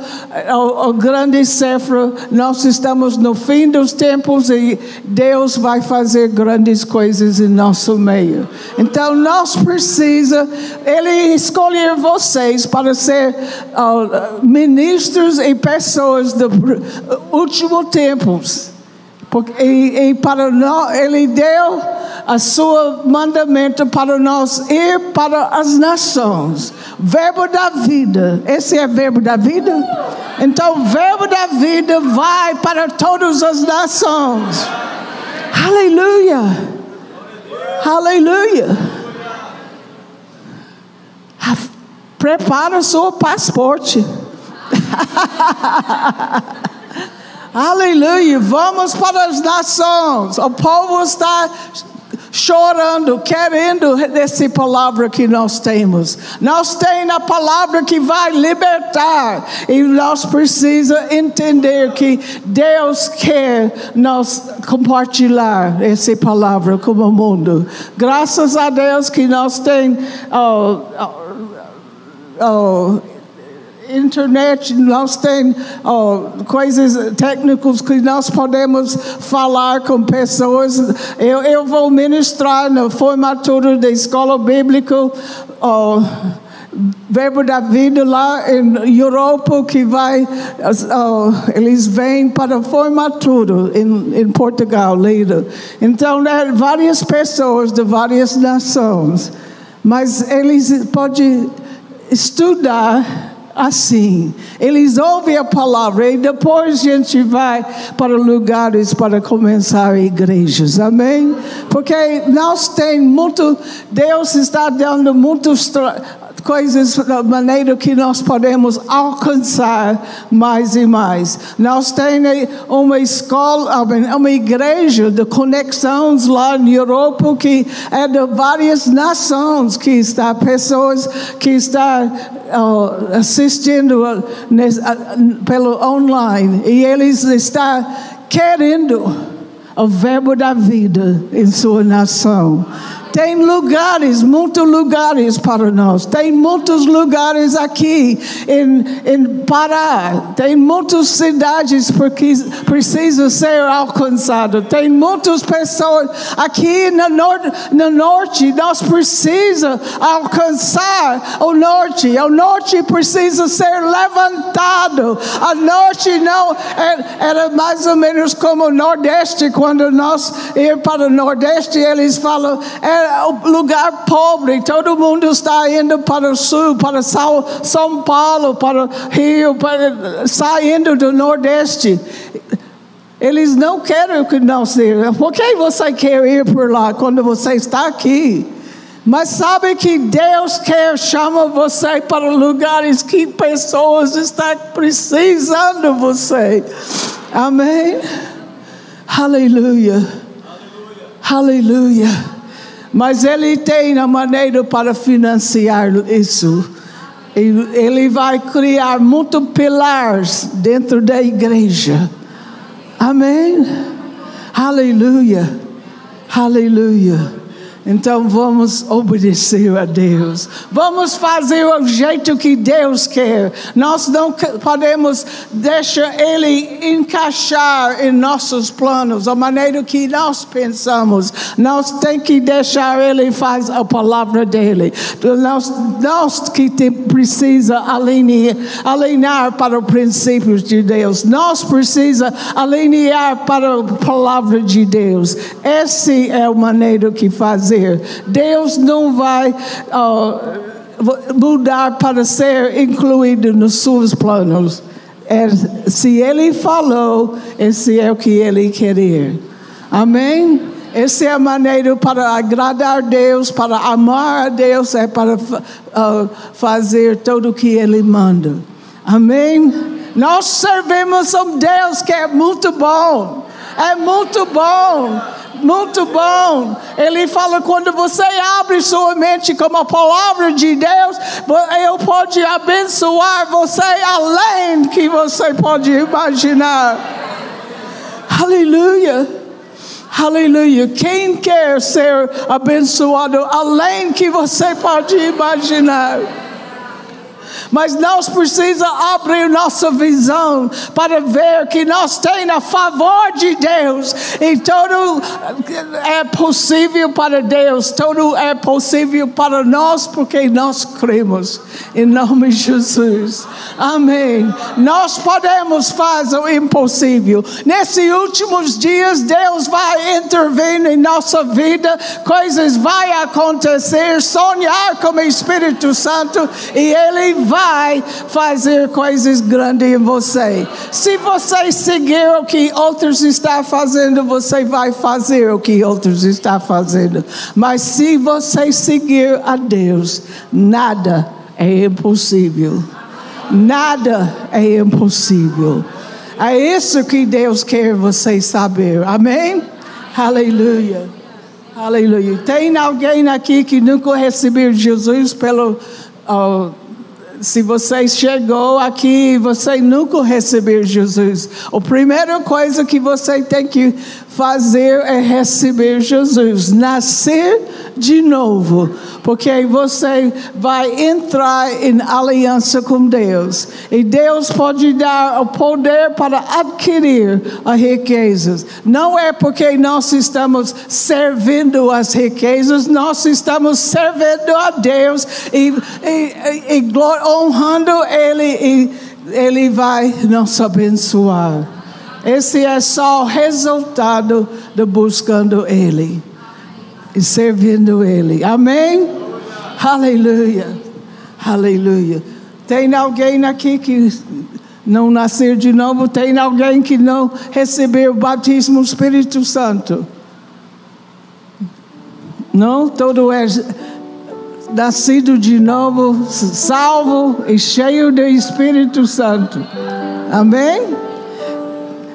o, 0.53 0.89
o 0.89 0.93
grande 0.93 1.45
cifra. 1.45 2.13
Nós 2.31 2.65
estamos 2.65 3.17
no 3.17 3.35
fim 3.35 3.71
dos 3.71 3.93
tempos 3.93 4.51
e 4.51 4.79
Deus 5.05 5.57
vai 5.57 5.81
fazer 5.83 6.29
grandes 6.29 6.85
coisas 6.85 7.41
em 7.41 7.49
nosso 7.49 7.99
meio. 7.99 8.49
Então 8.79 9.15
nós 9.15 9.57
precisa 9.57 10.49
Ele 10.85 11.35
escolher 11.35 11.95
vocês 11.97 12.67
para 12.67 12.95
ser 12.95 13.35
uh, 13.75 14.47
ministros 14.47 15.39
e 15.39 15.55
pessoas 15.55 16.33
do 16.33 16.51
último 17.31 17.85
tempos. 17.85 18.72
Porque, 19.33 19.63
e, 19.63 20.11
e 20.11 20.15
para 20.15 20.51
nós, 20.51 20.95
ele 20.95 21.27
deu 21.27 21.81
a 22.27 22.39
sua 22.39 23.01
mandamento 23.07 23.87
para 23.87 24.19
nós 24.19 24.59
ir 24.69 25.11
para 25.15 25.47
as 25.47 25.79
nações. 25.79 26.71
Verbo 26.99 27.49
da 27.49 27.71
vida. 27.71 28.43
Esse 28.45 28.77
é 28.77 28.87
verbo 28.87 29.23
da 29.23 29.37
vida? 29.37 29.73
Então, 30.39 30.85
verbo 30.85 31.27
da 31.27 31.47
vida 31.47 31.99
vai 31.99 32.57
para 32.57 32.89
todas 32.89 33.43
as 33.43 33.63
nações. 33.63 34.69
Aleluia. 35.67 36.41
Aleluia. 37.87 38.77
Prepara 42.19 42.77
o 42.77 42.83
seu 42.83 43.13
passaporte. 43.13 44.05
Aleluia. 47.55 48.39
Vamos 48.39 48.95
para 48.95 49.27
as 49.27 49.41
nações. 49.43 50.39
O 50.39 50.51
povo 50.51 51.03
está 51.03 51.51
chorando, 52.31 53.19
querendo 53.19 53.95
essa 54.17 54.49
palavra 54.49 55.11
que 55.11 55.29
nós 55.29 55.61
temos. 55.61 56.17
Nós 56.41 56.75
temos 56.77 57.15
a 57.15 57.21
palavra 57.21 57.85
que 57.85 58.01
vai 58.01 58.31
libertar 58.33 59.47
e 59.69 59.83
nós 59.83 60.25
precisamos 60.25 61.13
entender 61.13 61.93
que 61.93 62.19
Deus 62.47 63.09
quer 63.09 63.93
nós 63.95 64.51
compartilhar 64.67 65.83
essa 65.83 66.17
palavra 66.17 66.79
com 66.79 66.93
o 66.93 67.13
mundo. 67.13 67.67
Graças 67.99 68.57
a 68.57 68.71
Deus 68.71 69.11
que 69.11 69.27
nós 69.27 69.59
temos 69.59 69.99
oh, 70.31 70.81
oh, 72.41 72.41
oh, 72.41 73.12
internet, 73.97 74.75
nós 74.75 75.17
temos 75.17 75.57
oh, 75.85 76.45
coisas 76.45 77.15
técnicas 77.17 77.81
que 77.81 78.01
nós 78.01 78.31
podemos 78.31 78.95
falar 79.21 79.81
com 79.81 80.03
pessoas. 80.03 80.79
Eu, 81.19 81.43
eu 81.43 81.67
vou 81.67 81.91
ministrar 81.91 82.71
na 82.71 82.89
formatura 82.91 83.77
da 83.77 83.91
escola 83.91 84.39
bíblica. 84.39 85.11
Oh, 85.61 86.03
Verbo 87.11 87.45
da 87.45 87.61
Vida 87.61 88.03
lá 88.03 88.51
em 88.51 88.99
Europa 88.99 89.63
que 89.65 89.85
vai, 89.85 90.27
oh, 90.27 91.53
eles 91.55 91.87
vêm 91.87 92.31
para 92.31 92.57
a 92.57 92.63
formatura 92.63 93.79
em, 93.79 94.21
em 94.21 94.29
Portugal, 94.31 94.97
Lida. 94.97 95.47
Então, 95.83 96.23
né, 96.23 96.51
várias 96.55 97.03
pessoas 97.03 97.73
de 97.73 97.83
várias 97.83 98.37
nações, 98.37 99.31
mas 99.85 100.31
eles 100.31 100.87
podem 100.87 101.51
estudar 102.11 103.32
assim. 103.55 104.35
Eles 104.59 104.99
ouvem 104.99 105.37
a 105.37 105.45
palavra 105.45 106.11
e 106.11 106.17
depois 106.17 106.81
a 106.81 106.83
gente 106.83 107.23
vai 107.23 107.65
para 107.97 108.17
lugares 108.17 108.95
para 108.95 109.21
começar 109.21 109.99
igrejas. 109.99 110.81
Amém? 110.81 111.35
Porque 111.69 112.23
nós 112.29 112.69
temos 112.69 113.07
muito, 113.07 113.57
Deus 113.91 114.35
está 114.35 114.71
dando 114.71 115.15
muitos 115.15 115.71
coisas 116.43 116.97
da 116.97 117.23
maneira 117.23 117.77
que 117.77 117.95
nós 117.95 118.21
podemos 118.21 118.81
alcançar 118.89 120.03
mais 120.31 120.77
e 120.77 120.87
mais. 120.87 121.39
Nós 121.59 121.93
temos 121.93 122.49
uma 122.69 122.99
escola, 122.99 123.83
uma 124.17 124.31
igreja 124.31 125.11
de 125.11 125.25
conexões 125.25 126.27
lá 126.27 126.59
na 126.59 126.71
Europa 126.71 127.37
que 127.37 127.67
é 127.91 128.09
de 128.09 128.27
várias 128.27 128.87
nações 128.87 129.77
que 129.77 129.91
está 129.91 130.35
pessoas 130.35 131.09
que 131.39 131.51
estão 131.51 132.07
uh, 132.07 133.17
assistindo 133.17 134.03
uh, 134.03 134.19
uh, 134.19 135.45
pelo 135.45 135.83
online 135.83 136.63
e 136.67 136.85
eles 136.85 137.25
estão 137.25 137.87
querendo 138.29 139.15
o 139.77 139.87
verbo 139.87 140.37
da 140.37 140.53
vida 140.53 141.23
em 141.33 141.47
sua 141.47 141.83
nação. 141.83 142.65
Tem 143.13 143.35
lugares, 143.37 144.23
muitos 144.23 144.67
lugares 144.67 145.37
para 145.37 145.71
nós. 145.71 146.07
Tem 146.07 146.33
muitos 146.33 146.87
lugares 146.87 147.55
aqui 147.55 148.19
em, 148.49 148.85
em 149.05 149.43
Pará. 149.45 150.33
Tem 150.35 150.57
muitas 150.57 151.09
cidades 151.09 151.91
que 152.17 152.35
precisam 152.65 153.29
ser 153.29 153.61
alcançadas. 153.61 154.67
Tem 154.69 154.89
muitas 154.89 155.43
pessoas 155.43 156.09
aqui 156.39 156.91
no 156.91 157.11
norte. 157.11 157.53
No 157.73 157.91
norte 157.91 158.53
nós 158.53 158.83
precisamos 158.83 159.81
alcançar 160.01 161.39
o 161.41 161.53
norte. 161.53 162.09
O 162.19 162.31
norte 162.31 162.83
precisa 162.83 163.47
ser 163.47 163.81
levantado. 163.81 165.19
O 165.51 165.55
norte 165.55 166.19
não 166.19 166.57
era 167.21 167.51
mais 167.51 167.87
ou 167.87 167.97
menos 167.97 168.33
como 168.33 168.67
o 168.67 168.73
nordeste. 168.73 169.51
Quando 169.51 169.91
nós 169.91 170.33
ir 170.57 170.79
para 170.79 171.07
o 171.07 171.11
nordeste, 171.11 171.79
eles 171.79 172.17
falam. 172.17 172.59
Era 172.81 173.02
lugar 173.45 174.05
pobre, 174.07 174.63
todo 174.63 174.97
mundo 174.97 175.27
está 175.27 175.71
indo 175.71 175.99
para 176.01 176.31
o 176.31 176.37
sul, 176.37 176.77
para 176.77 177.03
São 177.03 178.03
Paulo, 178.03 178.55
para 178.55 178.85
o 178.85 178.91
Rio, 179.11 179.55
para, 179.55 180.27
saindo 180.27 180.97
do 180.97 181.13
Nordeste. 181.13 182.01
Eles 183.21 183.55
não 183.55 183.81
querem 183.81 184.25
que 184.25 184.41
nós 184.41 184.77
irmos. 184.77 185.17
Por 185.17 185.31
que 185.33 185.55
você 185.55 185.93
quer 185.93 186.27
ir 186.27 186.45
por 186.45 186.71
lá 186.71 186.93
quando 186.93 187.23
você 187.23 187.55
está 187.55 187.87
aqui? 187.87 188.45
Mas 189.05 189.31
sabe 189.31 189.75
que 189.75 189.99
Deus 189.99 190.59
quer 190.59 190.97
chamar 190.97 191.47
você 191.47 192.01
para 192.01 192.31
lugares 192.31 193.03
que 193.03 193.27
pessoas 193.27 194.15
estão 194.15 194.57
precisando 194.75 195.93
de 195.93 196.01
você. 196.01 196.65
Amém? 197.33 198.01
Aleluia. 199.07 200.07
Aleluia. 201.29 202.32
Mas 202.93 203.25
ele 203.25 203.57
tem 203.57 203.99
a 203.99 204.07
maneira 204.07 204.63
para 204.63 204.93
financiar 204.93 205.91
isso. 206.09 206.71
Ele 207.35 208.09
vai 208.11 208.39
criar 208.39 209.01
muitos 209.01 209.49
pilares 209.55 210.51
dentro 210.55 211.01
da 211.01 211.23
igreja. 211.23 212.11
Amém? 212.99 213.67
Aleluia. 214.55 215.59
Aleluia. 216.35 217.42
Então 217.85 218.29
vamos 218.29 218.89
obedecer 218.89 219.77
a 219.77 219.85
Deus. 219.85 220.49
Vamos 220.71 221.17
fazer 221.17 221.65
o 221.65 221.85
jeito 221.87 222.37
que 222.37 222.55
Deus 222.55 223.09
quer. 223.09 223.53
Nós 223.75 224.07
não 224.07 224.33
podemos 224.33 225.27
deixar 225.53 226.15
Ele 226.21 226.79
encaixar 226.95 228.05
em 228.05 228.13
nossos 228.13 228.71
planos, 228.71 229.27
a 229.27 229.35
maneira 229.35 229.83
que 229.83 230.07
nós 230.07 230.45
pensamos. 230.45 231.33
Nós 231.59 231.91
temos 231.99 232.23
que 232.23 232.41
deixar 232.41 233.01
Ele 233.01 233.33
fazer 233.33 233.73
a 233.73 233.85
palavra 233.85 234.47
dele. 234.47 234.93
Nós, 235.41 235.73
nós 236.01 236.49
que 236.51 236.71
precisa 236.91 237.79
alinhar, 237.81 238.57
alinhar 238.85 239.53
para 239.53 239.79
os 239.79 239.85
princípios 239.85 240.63
de 240.63 240.83
Deus. 240.83 241.25
Nós 241.25 241.65
precisa 241.65 242.33
alinhar 242.55 243.45
para 243.45 243.81
a 243.81 243.83
palavra 243.83 244.63
de 244.63 244.85
Deus. 244.85 245.37
Essa 245.65 246.13
é 246.13 246.45
a 246.45 246.53
maneira 246.53 247.11
que 247.11 247.29
faz 247.29 247.72
fazer. 247.73 248.01
Deus 248.27 248.77
não 248.77 249.17
vai 249.17 249.51
uh, 249.51 251.35
mudar 251.35 251.99
para 251.99 252.25
ser 252.25 252.79
incluído 252.81 253.53
nos 253.53 253.75
seus 253.77 254.15
planos. 254.15 254.83
É, 255.27 255.49
se 255.89 256.21
Ele 256.21 256.53
falou, 256.53 257.37
esse 257.59 257.99
é 257.99 258.13
o 258.13 258.17
que 258.17 258.31
Ele 258.31 258.69
queria. 258.69 259.39
Amém? 259.91 260.61
Essa 260.95 261.25
é 261.25 261.33
a 261.33 261.39
maneira 261.39 261.97
para 261.97 262.37
agradar 262.37 263.03
Deus, 263.03 263.51
para 263.51 263.77
amar 263.79 264.47
a 264.47 264.49
Deus, 264.51 264.95
é 264.95 265.07
para 265.07 265.37
uh, 265.37 266.31
fazer 266.53 267.17
tudo 267.19 267.49
o 267.49 267.55
que 267.55 267.69
Ele 267.69 268.03
manda. 268.03 268.57
Amém? 269.05 269.73
Nós 270.15 270.45
servimos 270.45 271.33
um 271.33 271.57
Deus 271.59 272.03
que 272.03 272.13
é 272.13 272.27
muito 272.27 272.73
bom. 272.73 273.47
É 273.79 273.95
muito 273.95 274.45
bom 274.45 275.19
muito 275.63 276.05
bom. 276.07 276.77
Ele 276.97 277.27
fala: 277.27 277.61
quando 277.61 277.93
você 277.93 278.25
abre 278.59 278.83
sua 278.83 279.15
mente 279.15 279.55
com 279.55 279.77
a 279.77 279.85
palavra 279.85 280.53
de 280.53 280.75
Deus, 280.75 281.17
eu 281.85 281.99
pode 281.99 282.43
abençoar 282.43 283.47
você 283.51 283.83
além 283.83 284.85
que 284.89 285.09
você 285.09 285.55
pode 285.55 285.91
imaginar. 285.91 286.99
Aleluia. 288.43 289.27
Aleluia. 290.19 290.89
Quem 290.89 291.37
quer 291.37 291.81
ser 291.81 292.31
abençoado 292.49 293.39
além 293.39 294.13
que 294.13 294.29
você 294.31 294.75
pode 294.75 295.17
imaginar? 295.17 296.21
Mas 297.71 297.95
nós 297.95 298.29
precisamos 298.29 298.83
abrir 299.15 299.49
nossa 299.49 299.91
visão 299.91 300.71
para 300.95 301.21
ver 301.21 301.67
que 301.69 301.85
nós 301.85 302.19
temos 302.19 302.33
a 302.51 302.61
favor 302.61 303.33
de 303.37 303.55
Deus 303.57 304.15
e 304.41 304.57
tudo 304.59 305.23
é 306.05 306.25
possível 306.25 307.13
para 307.13 307.43
Deus, 307.43 307.91
tudo 307.91 308.37
é 308.37 308.55
possível 308.55 309.29
para 309.29 309.63
nós 309.65 310.07
porque 310.07 310.49
nós 310.49 310.85
cremos 310.85 311.61
em 311.95 312.07
nome 312.07 312.49
de 312.49 312.57
Jesus. 312.57 313.47
Amém. 313.79 314.53
Nós 314.77 315.19
podemos 315.19 315.91
fazer 315.91 316.39
o 316.39 316.49
impossível. 316.49 317.45
Nesses 317.65 318.13
últimos 318.13 318.79
dias, 318.79 319.23
Deus 319.23 319.67
vai 319.67 320.17
intervir 320.17 320.87
em 320.87 320.97
nossa 320.97 321.45
vida, 321.45 321.99
coisas 322.25 322.77
vão 322.77 323.23
acontecer, 323.23 324.21
sonhar 324.23 324.97
com 324.97 325.13
o 325.13 325.21
Espírito 325.21 325.95
Santo 325.95 326.49
e 326.75 326.95
Ele 326.95 327.35
vai 327.45 327.52
vai 327.53 328.03
fazer 328.29 328.89
coisas 328.89 329.43
grandes 329.43 329.87
em 329.87 329.99
você. 329.99 330.67
Se 330.91 331.19
você 331.19 331.71
seguir 331.71 332.39
o 332.41 332.47
que 332.47 332.73
outros 332.75 333.21
estão 333.21 333.63
fazendo, 333.63 334.25
você 334.25 334.65
vai 334.65 334.91
fazer 334.91 335.53
o 335.53 335.59
que 335.59 335.85
outros 335.85 336.25
estão 336.25 336.59
fazendo. 336.59 337.23
Mas 337.55 337.83
se 337.83 338.17
você 338.17 338.73
seguir 338.73 339.39
a 339.45 339.57
Deus, 339.57 340.23
nada 340.51 341.29
é 341.59 341.85
impossível. 341.85 342.83
Nada 343.51 344.35
é 344.51 344.79
impossível. 344.79 345.85
É 346.41 346.57
isso 346.57 347.05
que 347.05 347.27
Deus 347.27 347.63
quer 347.63 347.95
você 347.95 348.41
saber. 348.41 349.07
Amém? 349.07 349.63
Aleluia. 350.17 351.07
Aleluia. 351.77 352.39
Tem 352.47 352.75
alguém 352.79 353.29
aqui 353.29 353.63
que 353.63 353.79
nunca 353.79 354.17
recebeu 354.17 354.73
Jesus 354.73 355.35
pelo. 355.35 355.79
Se 357.43 357.61
você 357.61 358.07
chegou 358.07 358.79
aqui 358.79 359.35
e 359.35 359.39
você 359.39 359.77
nunca 359.79 360.23
recebeu 360.23 360.85
Jesus, 360.85 361.49
a 361.73 361.81
primeira 361.81 362.39
coisa 362.41 362.85
que 362.85 363.01
você 363.01 363.43
tem 363.43 363.67
que 363.67 363.93
fazer 364.29 365.01
é 365.01 365.21
receber 365.21 366.01
Jesus, 366.01 366.71
nascer 366.71 367.93
de 367.97 368.23
novo, 368.23 368.89
porque 369.23 369.65
você 369.67 370.33
vai 370.55 371.05
entrar 371.05 371.83
em 371.83 372.01
aliança 372.03 372.83
com 372.83 373.07
Deus. 373.07 373.69
E 373.91 374.03
Deus 374.03 374.51
pode 374.51 374.93
dar 374.93 375.41
o 375.41 375.47
poder 375.47 376.11
para 376.11 376.43
adquirir 376.59 377.41
as 377.65 377.81
riquezas. 377.81 378.67
Não 378.85 379.19
é 379.19 379.33
porque 379.33 379.77
nós 379.79 380.13
estamos 380.13 380.75
servindo 380.89 381.91
as 381.91 382.13
riquezas, 382.13 382.87
nós 382.87 383.25
estamos 383.25 383.79
servindo 383.79 384.57
a 384.57 384.71
Deus 384.71 385.27
e, 385.53 385.73
e, 386.03 386.79
e 386.79 386.93
honrando 387.25 387.93
Ele, 388.05 388.45
e 388.45 388.91
Ele 389.31 389.71
vai 389.71 390.13
nos 390.25 390.61
abençoar. 390.61 391.69
Esse 392.25 392.65
é 392.65 392.81
só 392.81 393.23
o 393.23 393.27
resultado 393.27 394.49
de 394.75 394.85
buscando 394.85 395.67
Ele 395.67 396.32
e 397.15 397.21
servindo 397.21 398.05
Ele. 398.05 398.43
Amém? 398.43 399.09
Aleluia. 399.83 400.67
Aleluia. 401.45 402.23
Tem 402.67 402.95
alguém 402.95 403.45
aqui 403.45 403.79
que 403.79 404.13
não 404.87 405.11
nasceu 405.11 405.57
de 405.57 405.73
novo? 405.73 406.09
Tem 406.09 406.39
alguém 406.39 406.81
que 406.83 406.97
não 406.97 407.31
recebeu 407.51 408.13
o 408.13 408.15
batismo 408.15 408.81
do 408.81 408.87
Espírito 408.87 409.45
Santo? 409.45 410.07
Não? 412.53 412.89
Todo 412.89 413.33
é 413.33 413.47
nascido 414.73 415.39
de 415.39 415.61
novo, 415.61 416.27
salvo 416.31 417.45
e 417.47 417.59
cheio 417.59 418.11
do 418.13 418.23
Espírito 418.23 419.07
Santo. 419.07 419.65
Amém? 420.31 420.83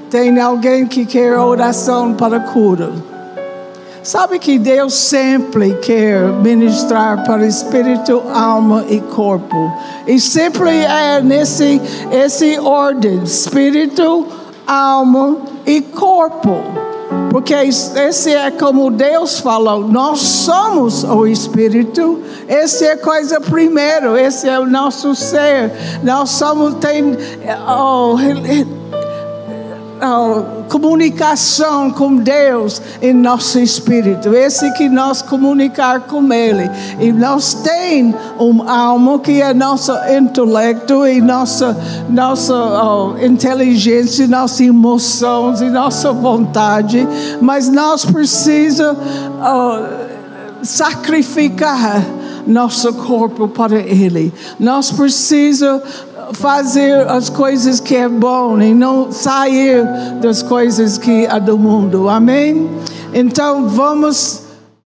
Tem 0.09 0.39
alguém 0.39 0.85
que 0.85 1.05
quer 1.05 1.37
oração 1.37 2.13
para 2.13 2.39
cura. 2.39 2.91
Sabe 4.07 4.39
que 4.39 4.57
Deus 4.57 4.93
sempre 4.93 5.73
quer 5.81 6.31
ministrar 6.41 7.25
para 7.25 7.45
espírito, 7.45 8.23
alma 8.33 8.85
e 8.87 9.01
corpo. 9.01 9.69
E 10.07 10.17
sempre 10.17 10.69
é 10.69 11.21
nesse 11.21 11.81
esse 12.09 12.57
ordem: 12.57 13.21
espírito, 13.21 14.25
alma 14.65 15.35
e 15.65 15.81
corpo. 15.81 16.55
Porque 17.29 17.53
esse 17.53 18.33
é 18.33 18.49
como 18.49 18.89
Deus 18.91 19.41
falou, 19.41 19.85
nós 19.85 20.19
somos 20.19 21.03
o 21.03 21.27
Espírito, 21.27 22.21
esse 22.47 22.85
é 22.85 22.95
coisa 22.95 23.41
primeiro, 23.41 24.17
esse 24.17 24.47
é 24.47 24.57
o 24.57 24.65
nosso 24.65 25.13
ser. 25.15 25.69
Nós 26.01 26.29
somos, 26.29 26.75
tem, 26.75 27.17
oh, 27.67 28.15
comunicação 30.69 31.91
com 31.91 32.15
Deus 32.15 32.81
em 33.01 33.13
nosso 33.13 33.59
espírito. 33.59 34.33
Esse 34.33 34.71
que 34.73 34.89
nós 34.89 35.21
comunicar 35.21 36.01
com 36.01 36.31
Ele. 36.31 36.69
E 36.99 37.11
nós 37.11 37.53
tem 37.53 38.13
um 38.39 38.69
alma 38.69 39.19
que 39.19 39.41
é 39.41 39.53
nosso 39.53 39.91
intelecto 40.09 41.05
e 41.07 41.21
nossa, 41.21 41.75
nossa 42.09 42.53
oh, 42.53 43.17
inteligência, 43.23 44.27
nossas 44.27 44.61
emoções 44.61 45.61
e 45.61 45.69
nossa 45.69 46.11
vontade. 46.11 47.07
Mas 47.41 47.69
nós 47.69 48.05
precisamos 48.05 48.97
oh, 49.41 50.63
sacrificar 50.63 52.03
nosso 52.47 52.93
corpo 52.93 53.47
para 53.47 53.79
Ele. 53.79 54.33
Nós 54.59 54.91
precisamos 54.91 55.83
fazer 56.33 57.07
as 57.07 57.29
coisas 57.29 57.79
que 57.79 57.95
é 57.95 58.07
bom 58.07 58.59
e 58.61 58.73
não 58.73 59.11
sair 59.11 59.83
das 60.21 60.41
coisas 60.41 60.97
que 60.97 61.25
é 61.25 61.39
do 61.39 61.57
mundo. 61.57 62.09
Amém? 62.09 62.69
Então 63.13 63.67
vamos 63.67 64.46